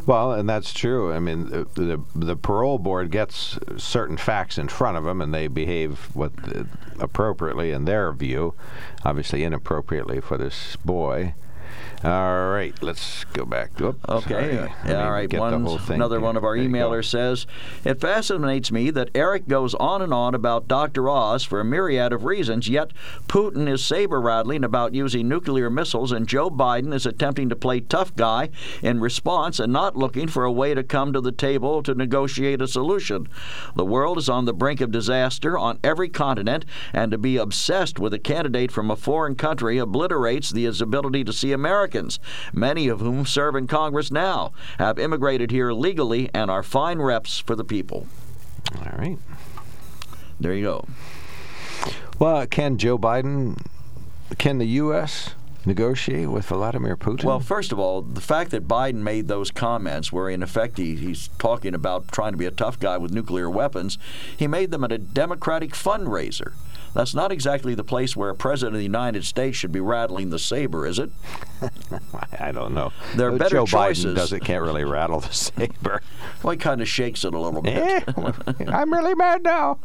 [0.05, 1.13] Well, and that's true.
[1.13, 5.33] I mean, the, the the parole board gets certain facts in front of them, and
[5.33, 6.67] they behave what the,
[6.99, 8.55] appropriately in their view,
[9.05, 11.35] obviously inappropriately for this boy.
[12.03, 13.79] All right, let's go back.
[13.79, 14.29] Oop, Okay.
[14.29, 14.45] sorry.
[14.45, 15.33] Let me Yeah, all right.
[15.39, 17.47] One, another one of our There emailers says,
[17.85, 21.09] It fascinates me that Eric goes on and on about Dr.
[21.09, 22.91] Oz for a myriad of reasons, yet
[23.29, 27.79] Putin is saber rattling about using nuclear missiles, and Joe Biden is attempting to play
[27.79, 28.49] tough guy
[28.81, 32.61] in response and not looking for a way to come to the table to negotiate
[32.61, 33.29] a solution.
[33.75, 37.97] The world is on the brink of disaster on every continent, and to be obsessed
[37.97, 41.51] with a candidate from a foreign country obliterates the his ability to see
[41.93, 42.19] Americans,
[42.51, 47.39] many of whom serve in Congress now, have immigrated here legally, and are fine reps
[47.39, 48.07] for the people.
[48.75, 49.17] All right.
[50.39, 50.87] There you go.
[52.17, 53.63] Well, can Joe Biden,
[54.37, 55.35] can the U.S.
[55.65, 57.23] negotiate with Vladimir Putin?
[57.23, 60.95] Well, first of all, the fact that Biden made those comments, where in effect he,
[60.95, 63.97] he's talking about trying to be a tough guy with nuclear weapons,
[64.35, 66.53] he made them at a Democratic fundraiser.
[66.93, 70.29] That's not exactly the place where a president of the United States should be rattling
[70.29, 71.09] the saber, is it?
[72.39, 72.91] I don't know.
[73.15, 74.05] There are better Joe choices.
[74.05, 76.01] Biden doesn't can't really rattle the saber.
[76.41, 77.73] Well, he kind of shakes it a little bit.
[77.77, 78.01] Eh,
[78.67, 79.79] I'm really mad now.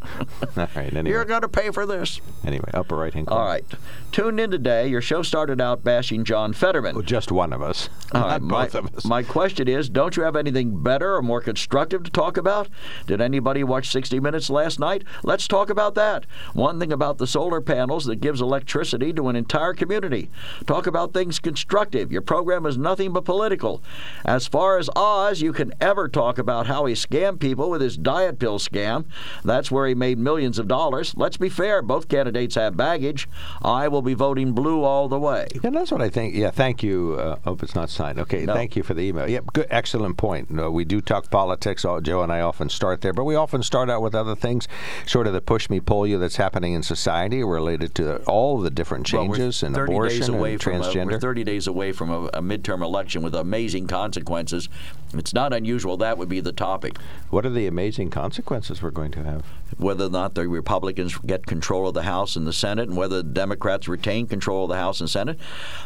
[0.57, 0.93] All right.
[0.93, 2.20] Anyway, You're going to pay for this.
[2.45, 3.43] anyway, upper right hand corner.
[3.43, 3.64] All right.
[4.11, 4.89] Tuned in today.
[4.89, 5.68] Your show started out.
[5.69, 6.95] Out bashing John Fetterman.
[6.95, 9.05] Well, just one of us, All not my, both of us.
[9.05, 12.69] my question is don't you have anything better or more constructive to talk about?
[13.07, 15.05] Did anybody watch 60 Minutes last night?
[15.23, 16.25] Let's talk about that.
[16.55, 20.31] One thing about the solar panels that gives electricity to an entire community.
[20.66, 22.11] Talk about things constructive.
[22.11, 23.83] Your program is nothing but political.
[24.25, 27.99] As far as Oz, you can ever talk about how he scammed people with his
[27.99, 29.05] diet pill scam.
[29.45, 31.14] That's where he made millions of dollars.
[31.16, 33.29] Let's be fair, both candidates have baggage.
[33.62, 35.49] I will be voting blue all the way.
[35.62, 36.34] Yeah, that's what I think.
[36.34, 37.16] Yeah, thank you.
[37.18, 38.18] Uh, hope it's not signed.
[38.20, 38.54] Okay, No.
[38.54, 39.28] thank you for the email.
[39.28, 40.50] Yep, good, excellent point.
[40.50, 41.84] No, we do talk politics.
[41.84, 44.68] All, Joe and I often start there, but we often start out with other things,
[45.06, 48.70] sort of the push me pull you that's happening in society related to all the
[48.70, 51.12] different Well, changes and abortion and from a, transgender.
[51.12, 54.68] we're 30 days away from a, a midterm election with amazing consequences.
[55.14, 56.98] It's not unusual that would be the topic.
[57.30, 59.42] what are the amazing consequences we're going to have?
[59.78, 63.16] Whether or not the Republicans get control of the House and the Senate, and whether
[63.18, 65.38] the Democrats retain control of the House and Senate,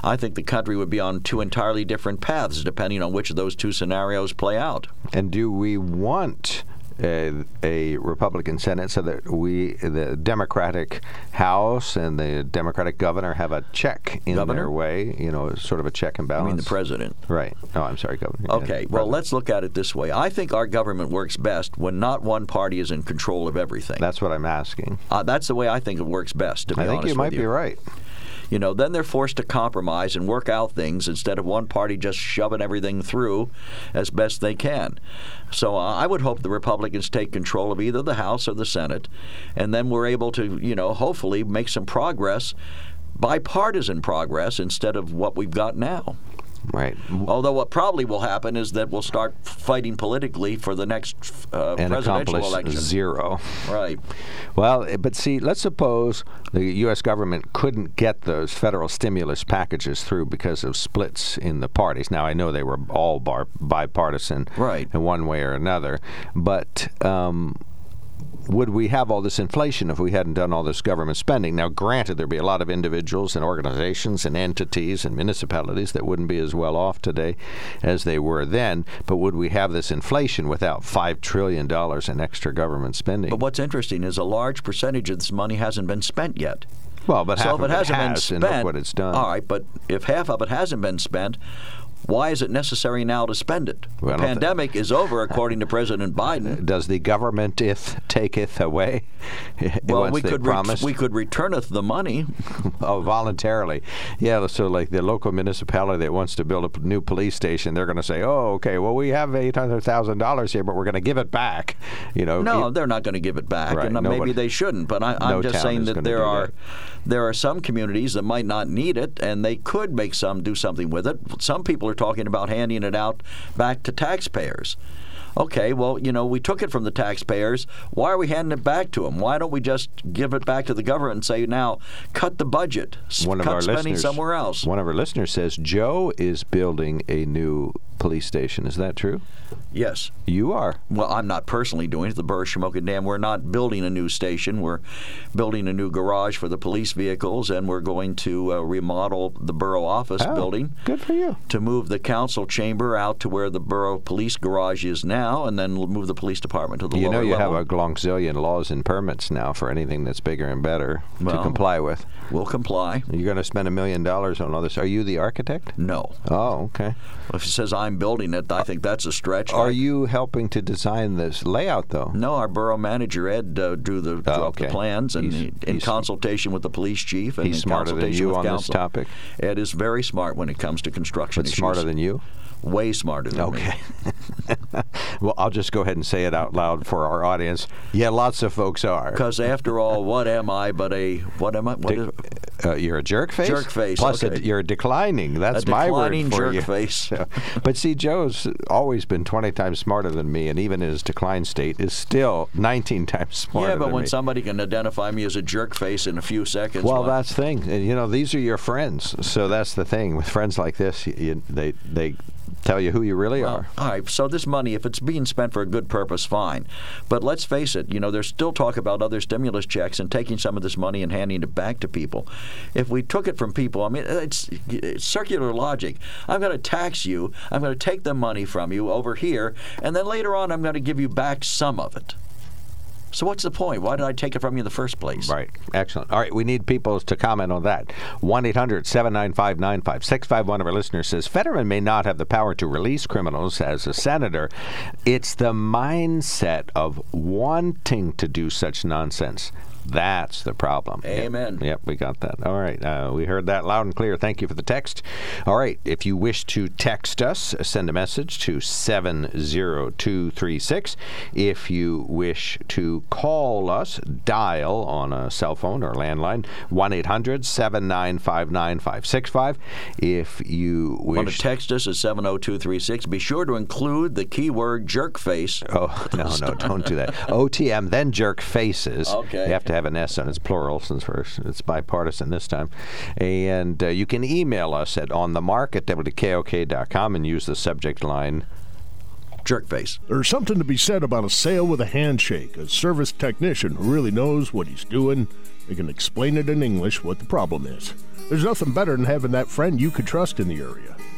[0.04, 3.36] I think the country would be on two entirely different paths depending on which of
[3.36, 4.88] those two scenarios play out.
[5.12, 6.64] And do we want
[7.02, 7.32] a,
[7.62, 11.00] a Republican Senate so that we, the Democratic
[11.32, 14.60] House and the Democratic governor, have a check in Governor?
[14.62, 15.16] their way?
[15.18, 16.44] You know, sort of a check and balance.
[16.44, 17.16] I mean, the president.
[17.28, 17.56] Right.
[17.74, 18.46] Oh, I'm sorry, governor.
[18.48, 19.08] Yeah, Okay, well, president.
[19.10, 20.12] let's look at it this way.
[20.12, 23.96] I think our government works best when not one party is in control of everything.
[23.98, 24.98] That's what I'm asking.
[25.10, 27.32] Uh, that's the way I think it works best, to be I think you might
[27.32, 27.38] you.
[27.38, 27.78] be right.
[28.53, 31.96] You know, then they're forced to compromise and work out things instead of one party
[31.96, 33.50] just shoving everything through
[33.94, 35.00] as best they can.
[35.50, 38.66] So uh, I would hope the Republicans take control of either the House or the
[38.66, 39.09] Senate,
[39.57, 42.53] and then we're able to, you know, hopefully make some progress,
[43.18, 46.16] bipartisan progress, instead of what we've got now.
[46.72, 46.96] Right.
[47.26, 51.16] Although what probably will happen is that we'll start fighting politically for the next
[51.52, 52.80] uh, And presidential accomplish election.
[52.80, 53.40] zero.
[53.68, 53.98] Right.
[54.54, 57.02] Well, eh, but see, let's suppose the U.S.
[57.02, 62.10] government couldn't get those federal stimulus packages through because of splits in the parties.
[62.10, 64.88] Now, I know they were all bar- bipartisan Right.
[64.94, 65.98] in one way or another,
[66.36, 66.88] but.
[67.04, 67.56] Um,
[68.49, 71.55] would we have all this inflation if we hadn't done all this government spending?
[71.55, 76.07] Now, granted, there'd be a lot of individuals and organizations and entities and municipalities that
[76.07, 77.36] wouldn't be as well off today
[77.82, 78.84] as they were then.
[79.07, 83.30] But would we have this inflation without $5 trillion in extra government spending?
[83.30, 86.64] But what's interesting is a large percentage of this money hasn't been spent yet.
[87.07, 88.76] Well, but so half if of it it hasn't has, been and spent, look what
[88.76, 89.14] it's done.
[89.14, 91.36] All right, but if half of it hasn't been spent,
[92.07, 93.86] why is it necessary now to spend it?
[94.00, 96.64] Well, the pandemic is over, according to President Biden.
[96.72, 99.05] Does the governmenteth taketh away?
[99.84, 100.82] Well, once we could promised?
[100.82, 102.26] we could returneth the money.
[102.80, 103.82] oh, voluntarily.
[104.18, 107.74] Yeah, so like the local municipality that wants to build a p- new police station,
[107.74, 110.74] they're going to say, "Oh, okay, well we have eight hundred thousand dollars here, but
[110.74, 111.76] we're going to give it back."
[112.14, 114.32] You know, No, it- they're not going to give it back, Right, and uh, maybe
[114.32, 114.88] they shouldn't.
[114.88, 116.55] But I, no I'm just saying that there are that.
[117.07, 120.57] there are some communities that might not need it, and they could make some do
[120.57, 121.20] something with it.
[121.38, 123.22] Some people are talking about handing it out
[123.57, 124.76] back to taxpayers.
[125.36, 127.66] Okay, well, you know, we took it from the taxpayers.
[127.90, 129.18] Why are we handing it back to them?
[129.18, 131.78] Why don't we just give it back to the government and say, now,
[132.12, 134.66] cut the budget, one of cut our spending listeners, somewhere else?
[134.66, 138.66] One of our listeners says Joe is building a new police station.
[138.66, 139.22] Is that true?
[139.72, 140.10] Yes.
[140.26, 140.76] You are.
[140.90, 142.14] Well, I'm not personally doing it.
[142.16, 143.04] The Borough of Shamokin Dam.
[143.04, 144.60] We're not building a new station.
[144.60, 144.80] We're
[145.34, 149.52] building a new garage for the police vehicles, and we're going to uh, remodel the
[149.52, 151.36] borough office Oh, building Good for you.
[151.48, 155.58] to move the council chamber out to where the borough police garage is now, and
[155.58, 157.54] then we'll move the police department to the You lower know you level.
[157.54, 161.80] have a glonzillion laws and permits now for anything that's bigger and better to comply
[161.80, 162.04] with.
[162.33, 163.03] We'll comply.
[163.11, 164.78] You're going to spend a million dollars on all this.
[164.78, 165.76] Are you the architect?
[165.78, 166.12] No.
[166.30, 166.95] Oh, okay.
[167.28, 169.53] Well, If it says I'm building it, I think that's a stretch.
[169.53, 172.11] Are you helping to design this layout, though?
[172.14, 175.74] No, our borough manager Ed uh, drew the drew up the plans, and He's- in
[175.74, 178.66] he's- consultation with the police chief and He's in smarter than consultation you on this
[178.68, 179.09] topic?
[179.41, 181.59] Ed is very smart when it comes to construction But issues.
[181.59, 182.20] smarter than you?
[182.62, 183.58] Way smarter than me.
[183.58, 183.74] Okay.
[185.20, 187.66] well, I'll just go ahead and say it out loud for our audience.
[187.92, 189.10] Yeah, lots of folks are.
[189.10, 191.74] Because after all, what am I but a what am I?
[191.74, 192.08] What is,
[192.64, 193.48] Uh, you're a jerk face.
[193.48, 194.36] Jerk face, Plus, okay.
[194.36, 195.34] a, you're declining.
[195.34, 196.62] That's a my word declining for jerk you.
[196.62, 197.10] face.
[197.64, 201.44] But see, Joe's always been 20 times smarter than me, and even in his decline
[201.44, 203.70] state, is still 19 times smarter.
[203.70, 204.08] yeah, but when me.
[204.08, 207.30] somebody can identify me as a jerk face in a few seconds, Well, well, that's
[207.34, 207.62] the thing.
[207.68, 209.14] And, you know, these are your friends.
[209.26, 210.16] So that's the thing.
[210.16, 212.14] With friends like this, you, they they
[212.64, 213.66] tell you who you really Well, are.
[213.78, 214.08] all right.
[214.08, 216.66] So this money, if it's being spent for a good purpose, fine.
[217.08, 217.92] But let's face it.
[217.92, 221.02] You know, there's still talk about other stimulus checks and taking some of this money
[221.02, 222.26] and handing it back to people.
[222.74, 225.96] If we took it from people, I mean, it's, it's circular logic.
[226.28, 227.32] I'm going to tax you.
[227.50, 230.62] I'm going to take the money from you over here, and then later on, I'm
[230.62, 232.14] going to give you back some of it.
[233.12, 233.82] So what's the point?
[233.82, 235.28] Why did I take it from you in the first place?
[235.28, 235.50] Right.
[235.74, 236.10] Excellent.
[236.10, 236.34] All right.
[236.34, 237.92] We need people to comment on that.
[238.20, 240.48] 1 800 795 9565.
[240.48, 243.86] One of our listeners says Fetterman may not have the power to release criminals as
[243.86, 244.48] a senator.
[245.04, 249.52] It's the mindset of wanting to do such nonsense.
[249.87, 251.03] That's the problem.
[251.05, 251.55] Amen.
[251.55, 252.45] Yep, yep we got that.
[252.45, 252.85] All right.
[252.85, 254.16] Uh, we heard that loud and clear.
[254.16, 255.03] Thank you for the text.
[255.47, 255.78] All right.
[255.85, 260.97] If you wish to text us, send a message to 70236.
[261.35, 267.45] If you wish to call us, dial on a cell phone or landline 1 800
[267.45, 269.59] 795 9565.
[269.99, 274.87] If you wish want to text us at 70236, be sure to include the keyword
[274.87, 275.62] jerk face.
[275.70, 277.12] Oh, no, no, don't do that.
[277.28, 279.09] OTM, then jerk faces.
[279.09, 279.47] Okay.
[279.47, 281.05] You have to have an S on its plural since
[281.45, 282.70] it's bipartisan this time.
[283.16, 285.87] And uh, you can email us at onthemark at
[287.14, 288.45] and use the subject line
[289.45, 289.99] jerk face.
[290.09, 292.57] There's something to be said about a sale with a handshake.
[292.57, 295.28] A service technician who really knows what he's doing.
[295.68, 297.95] They can explain it in English what the problem is.
[298.28, 300.97] There's nothing better than having that friend you could trust in the area.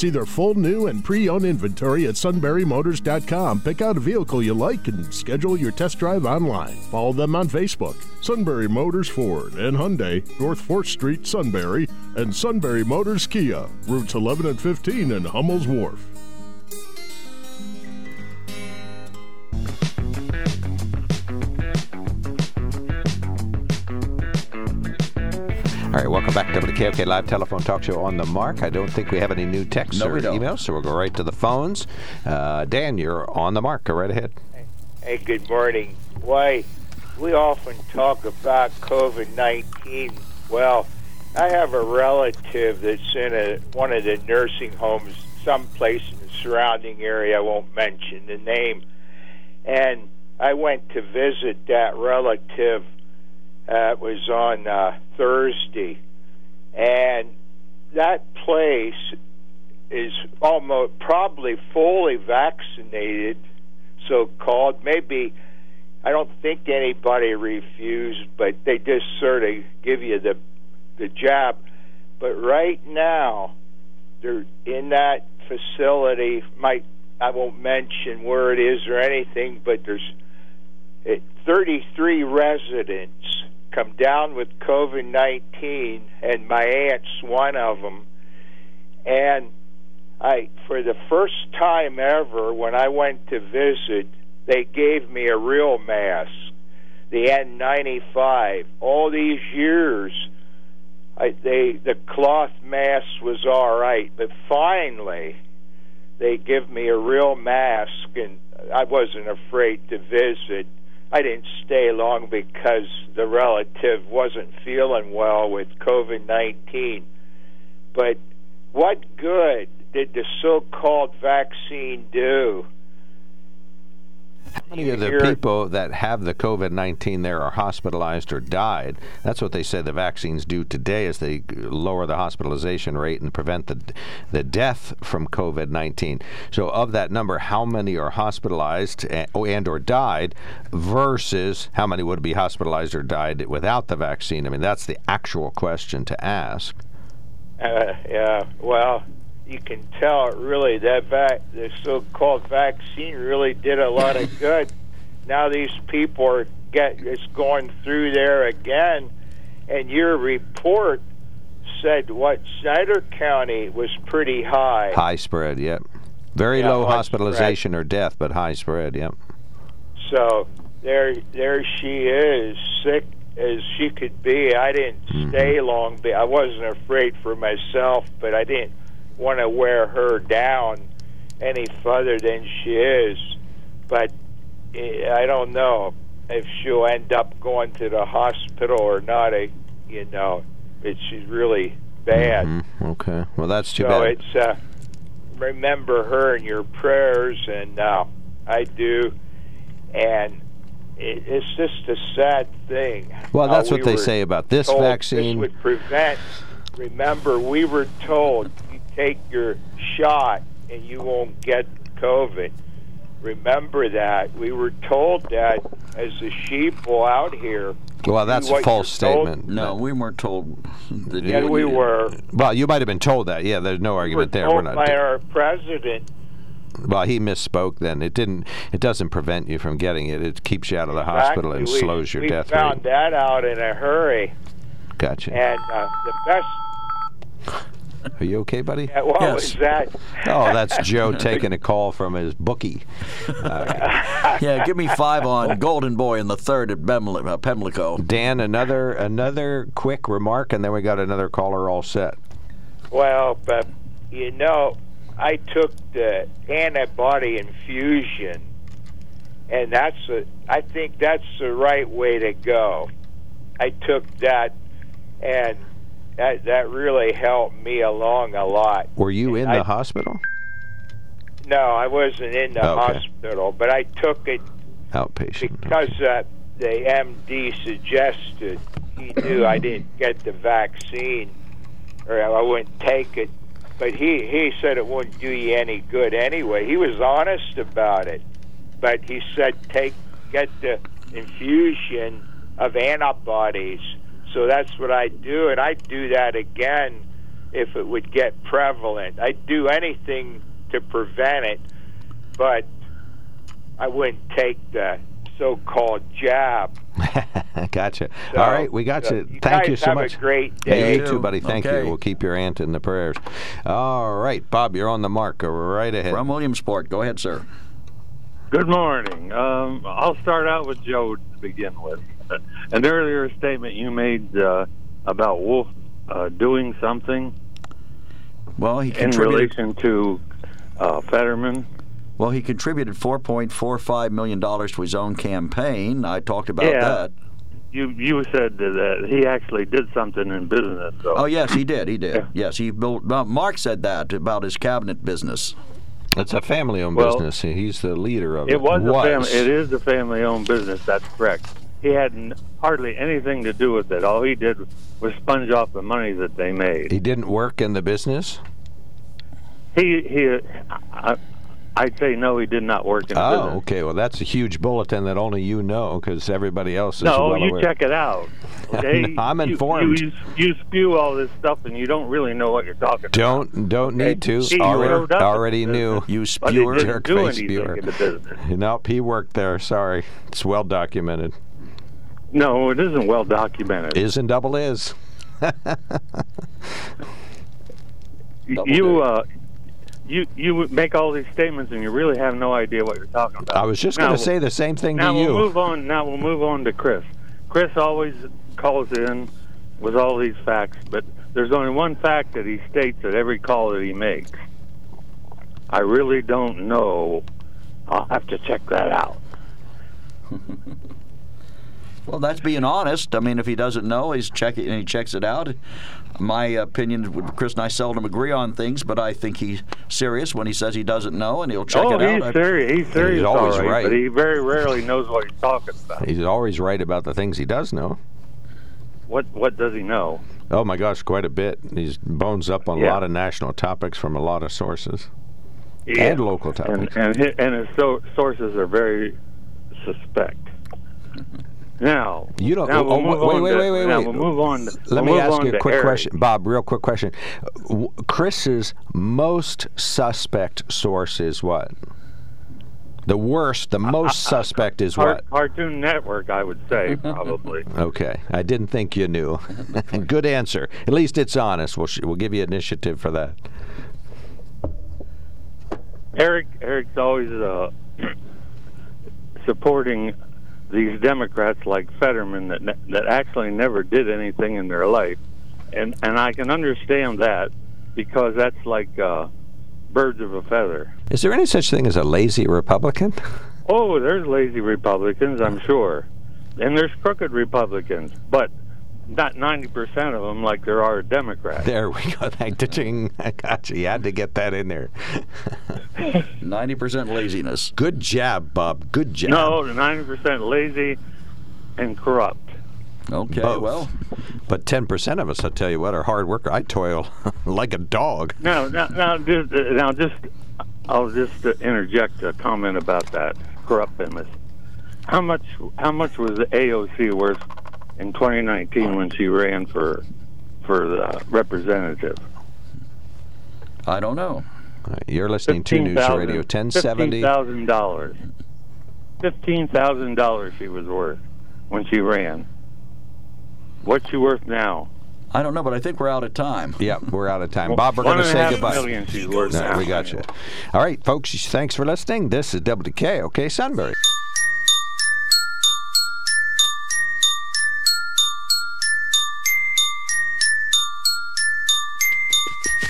[0.00, 3.60] See their full new and pre owned inventory at sunburymotors.com.
[3.60, 6.74] Pick out a vehicle you like and schedule your test drive online.
[6.90, 7.96] Follow them on Facebook.
[8.24, 11.86] Sunbury Motors Ford and Hyundai, North 4th Street, Sunbury,
[12.16, 16.02] and Sunbury Motors Kia, routes 11 and 15 in Hummel's Wharf.
[25.90, 28.62] All right, welcome back to WKOK Live Telephone Talk Show on the Mark.
[28.62, 31.12] I don't think we have any new texts no, or emails, so we'll go right
[31.14, 31.88] to the phones.
[32.24, 33.82] Uh, Dan, you're on the mark.
[33.82, 34.30] Go right ahead.
[35.02, 35.96] Hey, good morning.
[36.20, 36.62] Why,
[37.18, 40.12] we often talk about COVID 19.
[40.48, 40.86] Well,
[41.34, 46.32] I have a relative that's in a, one of the nursing homes, someplace in the
[46.40, 47.36] surrounding area.
[47.36, 48.84] I won't mention the name.
[49.64, 52.84] And I went to visit that relative
[53.70, 56.00] uh, it was on uh, Thursday,
[56.74, 57.28] and
[57.94, 58.94] that place
[59.90, 60.12] is
[60.42, 63.36] almost probably fully vaccinated,
[64.08, 64.82] so called.
[64.82, 65.34] Maybe
[66.04, 70.36] I don't think anybody refused, but they just sort of give you the
[70.98, 71.56] the jab.
[72.18, 73.54] But right now,
[74.20, 76.42] they're in that facility.
[76.58, 76.84] Might
[77.20, 80.12] I won't mention where it is or anything, but there's
[81.46, 83.40] 33 residents
[83.72, 88.06] come down with COVID 19, and my aunt's one of them.
[89.06, 89.50] And
[90.20, 94.08] I, for the first time ever, when I went to visit,
[94.46, 96.30] they gave me a real mask,
[97.10, 98.64] the N95.
[98.80, 100.12] All these years,
[101.16, 105.36] I, they the cloth mask was all right, but finally,
[106.18, 108.38] they give me a real mask, and
[108.74, 110.66] I wasn't afraid to visit.
[111.12, 112.86] I didn't stay long because
[113.16, 117.04] the relative wasn't feeling well with COVID 19.
[117.94, 118.18] But
[118.72, 122.66] what good did the so called vaccine do?
[124.52, 128.96] How many of the people that have the COVID 19 there are hospitalized or died?
[129.22, 133.32] That's what they say the vaccines do today is they lower the hospitalization rate and
[133.32, 133.80] prevent the,
[134.32, 136.20] the death from COVID 19.
[136.50, 140.34] So of that number, how many are hospitalized and, and or died
[140.72, 144.46] versus how many would be hospitalized or died without the vaccine?
[144.46, 146.76] I mean, that's the actual question to ask.
[147.60, 149.04] Uh, yeah, well,
[149.50, 154.72] you can tell really that vac- the so-called vaccine really did a lot of good.
[155.26, 159.10] now these people are get it's going through there again,
[159.68, 161.02] and your report
[161.82, 164.92] said what Snyder County was pretty high.
[164.94, 165.82] High spread, yep.
[166.36, 167.80] Very yeah, low hospitalization spread.
[167.80, 169.14] or death, but high spread, yep.
[170.10, 170.46] So
[170.82, 173.04] there, there she is, sick
[173.36, 174.54] as she could be.
[174.54, 175.30] I didn't mm-hmm.
[175.30, 175.98] stay long.
[176.06, 178.72] I wasn't afraid for myself, but I didn't
[179.20, 180.88] want to wear her down
[181.40, 183.18] any further than she is.
[183.86, 184.12] But
[184.74, 185.94] eh, I don't know
[186.28, 189.34] if she'll end up going to the hospital or not.
[189.34, 189.50] I,
[189.88, 190.44] you know,
[190.82, 192.46] it, she's really bad.
[192.46, 192.84] Mm-hmm.
[192.86, 193.26] Okay.
[193.36, 194.08] Well, that's too so bad.
[194.12, 194.56] it's uh,
[195.36, 198.04] remember her in your prayers, and uh,
[198.46, 199.12] I do.
[199.92, 200.40] And
[200.96, 203.14] it, it's just a sad thing.
[203.32, 205.40] Well, that's we what they say about this vaccine.
[205.40, 206.18] This would prevent.
[206.76, 208.50] Remember, we were told
[208.96, 209.56] take your
[209.96, 211.66] shot and you won't get
[211.96, 212.52] COVID.
[213.22, 214.32] Remember that.
[214.34, 215.58] We were told that
[215.96, 217.74] as the sheep sheeple out here.
[218.06, 219.48] Well, that's a false you're told- statement.
[219.48, 220.64] No, we weren't told.
[220.90, 222.10] That Yeah, we were.
[222.32, 223.44] Well, you might have been told that.
[223.44, 224.48] Yeah, there's no We were argument there.
[224.48, 224.74] We're not.
[224.74, 226.10] by our president.
[226.86, 227.78] well, he misspoke.
[227.78, 228.46] Then it didn't.
[228.72, 230.22] It doesn't prevent you from getting it.
[230.22, 231.80] It keeps you out of the hospital and Exactly.
[231.80, 232.56] slows your death rate.
[232.56, 232.82] We death found rate.
[232.84, 234.32] that out in a hurry.
[234.96, 235.34] Gotcha.
[235.34, 236.12] And uh, the
[237.46, 237.64] best.
[238.18, 238.84] Are you okay, buddy?
[238.86, 239.34] Yeah, what Yes.
[239.34, 239.88] was that?
[240.26, 242.82] Oh, that's Joe taking a call from his bookie.
[243.28, 247.98] Yeah, give me five on Golden Boy in the third at Bemli- uh, Pimlico.
[247.98, 252.14] Dan, another another quick remark, and then we got another caller all set.
[252.90, 253.66] Well, but
[254.10, 254.76] you know,
[255.18, 258.42] I took the antibody infusion,
[259.50, 262.88] and that's a, I think that's the right way to go.
[263.58, 264.54] I took that,
[265.22, 265.58] and
[266.20, 268.90] that that really helped me along a lot.
[268.94, 270.20] Were you in I- the hospital?
[271.46, 272.92] No, I wasn't in the Okay.
[272.92, 274.42] hospital, but I took it
[274.92, 275.58] Outpatient.
[275.62, 276.22] because uh,
[276.58, 278.60] the MD suggested
[278.98, 281.30] he knew I didn't get the vaccine
[282.06, 283.30] or I wouldn't take it.
[283.78, 286.66] But he, he said it wouldn't do you any good anyway.
[286.66, 288.20] He was honest about it.
[288.78, 289.94] But he said take
[290.30, 290.78] get the
[291.14, 292.22] infusion
[292.58, 293.80] of antibodies.
[294.32, 297.04] So that's what I do, and I'd do that again
[297.52, 299.18] if it would get prevalent.
[299.18, 301.60] I'd do anything to prevent it,
[302.38, 302.64] but
[303.78, 305.00] I wouldn't take the
[305.36, 306.78] so-called jab.
[307.72, 308.08] gotcha.
[308.32, 309.20] So, all right, we got so you.
[309.30, 310.14] you Thank guys you so have much.
[310.14, 310.96] a great Yeah, day.
[310.98, 311.40] you too, buddy.
[311.40, 311.80] Thank Okay.
[311.80, 311.86] you.
[311.88, 313.16] We'll keep your aunt in the prayers.
[313.66, 315.38] All right, Bob, you're on the mark.
[315.38, 316.12] Go right ahead.
[316.12, 316.88] From Williamsport.
[316.88, 317.44] Go ahead, sir.
[318.50, 319.32] Good morning.
[319.32, 322.00] Um, I'll start out with Joe to begin with.
[322.72, 324.66] An earlier statement you made uh,
[325.06, 325.68] about Wolf
[326.08, 327.34] uh, doing something
[328.58, 330.20] Well, he in relation to
[330.78, 331.66] uh, Fetterman.
[332.18, 336.04] Well, he contributed 4.45 million dollars to his own campaign.
[336.04, 336.80] I talked about Yeah.
[336.80, 337.12] that.
[337.72, 340.92] You you said that he actually did something in business.
[341.02, 341.14] So.
[341.16, 341.86] Oh yes, he did.
[341.86, 342.26] He did.
[342.34, 343.04] Yes, he built.
[343.04, 345.54] well, Mark said that about his cabinet business.
[346.16, 347.40] It's a family-owned Well, business.
[347.42, 348.54] He's the leader of it.
[348.54, 349.30] It was, a family.
[349.30, 350.84] It is a family-owned business.
[350.84, 351.46] That's correct.
[351.82, 354.04] He had n- hardly anything to do with it.
[354.04, 354.58] All he did
[355.00, 356.92] was sponge off the money that they made.
[356.92, 358.38] He didn't work in the business.
[359.74, 360.38] He he.
[360.92, 361.16] I,
[361.76, 362.36] I'd say no.
[362.36, 363.56] He did not work in the Oh, business.
[363.58, 363.82] okay.
[363.84, 367.38] Well, that's a huge bulletin that only you know because everybody else is No, well
[367.38, 367.62] you aware.
[367.62, 368.28] check it out.
[368.74, 369.02] Okay?
[369.02, 369.98] No, I'm informed.
[370.00, 373.06] You, you, you spew all this stuff, and you don't really know what you're talking
[373.06, 373.12] about.
[373.12, 374.40] Don't don't need to.
[374.40, 376.02] He already already knew.
[376.08, 376.74] You spewer.
[376.74, 377.76] didn't Jerk face spewer.
[377.76, 378.38] in the.
[378.56, 379.58] Nope, he worked there.
[379.60, 381.32] Sorry, it's well documented.
[382.32, 383.96] No, it isn't well documented.
[383.96, 384.94] Is and double is.
[388.46, 389.24] you uh,
[390.06, 393.38] you you make all these statements, and you really have no idea what you're talking
[393.42, 393.56] about.
[393.56, 395.32] I was just going to say the same thing Now to we'll you.
[395.32, 395.86] move on.
[395.86, 397.04] Now we'll move on to Chris.
[397.48, 398.14] Chris always
[398.56, 399.28] calls in
[399.80, 403.70] with all these facts, but there's only one fact that he states at every call
[403.70, 404.38] that he makes.
[405.68, 407.22] I really don't know.
[407.88, 409.20] I'll have to check that out.
[412.06, 413.14] Well, that's being honest.
[413.14, 415.54] I mean, if he doesn't know, he's checking and he checks it out.
[416.18, 420.46] My opinion, Chris and I seldom agree on things, but I think he's serious when
[420.46, 422.14] he says he doesn't know, and he'll check oh, it out.
[422.16, 422.72] he's I- serious.
[422.72, 423.82] He's serious, always all right, right.
[423.84, 426.06] but he very rarely knows what he's talking about.
[426.08, 427.98] He's always right about the things he does know.
[429.06, 430.20] What What does he know?
[430.50, 431.58] Oh my gosh, quite a bit.
[431.74, 435.08] He's bones up on a lot of national topics from a lot of sources
[435.86, 436.02] Yeah.
[436.04, 436.96] and local topics.
[436.96, 439.16] and and his, and his so, sources are very
[439.84, 440.49] suspect.
[441.80, 444.04] Now You don't- Now we'll oh, wait, wait, wait, wait, wait.
[444.04, 444.66] We'll move on.
[444.86, 446.46] Let we'll me ask you a quick question, Bob.
[446.46, 447.12] Real quick question.
[448.06, 451.72] Chris's most suspect source is what?
[453.06, 455.28] The worst, the most suspect is what?
[455.30, 457.64] Cartoon Network, I would say probably.
[457.78, 459.38] Okay, I didn't think you knew.
[460.06, 460.68] Good answer.
[460.86, 461.78] At least it's honest.
[461.78, 463.34] We'll sh- we'll give you initiative for that.
[466.16, 467.70] Eric Eric's always uh,
[469.46, 470.12] supporting
[470.70, 475.18] these Democrats like Fetterman that that actually never did anything in their life,
[475.72, 477.50] and and I can understand that
[477.94, 479.28] because that's like uh,
[479.90, 480.94] birds of a feather.
[481.10, 483.12] Is there any such thing as a lazy Republican?
[483.68, 486.06] Oh, there's lazy Republicans, I'm sure,
[486.58, 488.50] and there's crooked Republicans, but
[489.10, 491.66] not 90% of them like there are Democrats.
[491.66, 492.30] There we go.
[492.30, 493.10] Thank the ching.
[493.18, 493.76] I got you.
[493.76, 494.90] You had to get that in there.
[495.96, 497.72] 90% laziness.
[497.74, 498.90] Good job, Bob.
[498.92, 499.30] Good job.
[499.30, 500.96] No, 90% lazy
[501.76, 502.38] and corrupt.
[503.10, 503.62] Okay, Both.
[503.62, 503.88] well,
[504.46, 506.52] But 10% of us, I'll tell you what, are hard worker.
[506.52, 507.08] I toil
[507.44, 508.34] like a dog.
[508.38, 510.14] Now, now, now, just, uh, now, just
[510.88, 514.28] I'll just uh, interject a comment about that corruptness.
[515.06, 515.42] How much?
[515.78, 517.42] How much was the AOC worth
[518.00, 520.04] in 2019 when she ran for
[520.66, 522.16] for the representative?
[523.86, 524.44] I don't know.
[524.86, 527.02] All right, You're listening to News Radio 1070.
[527.10, 528.16] Fifteen thousand dollars.
[529.20, 531.18] Fifteen thousand dollars she was worth
[531.68, 532.46] when she ran.
[533.84, 534.88] What's she worth now?
[535.32, 536.74] I don't know, but I think we're out of time.
[536.80, 537.76] Yeah, we're out of time.
[537.76, 538.74] Bob, we're going to say half goodbye.
[538.74, 539.78] million she's worth No, now.
[539.78, 540.20] we got you.
[540.74, 542.30] All right, folks, thanks for listening.
[542.30, 543.94] This is WK, okay, Sunbury.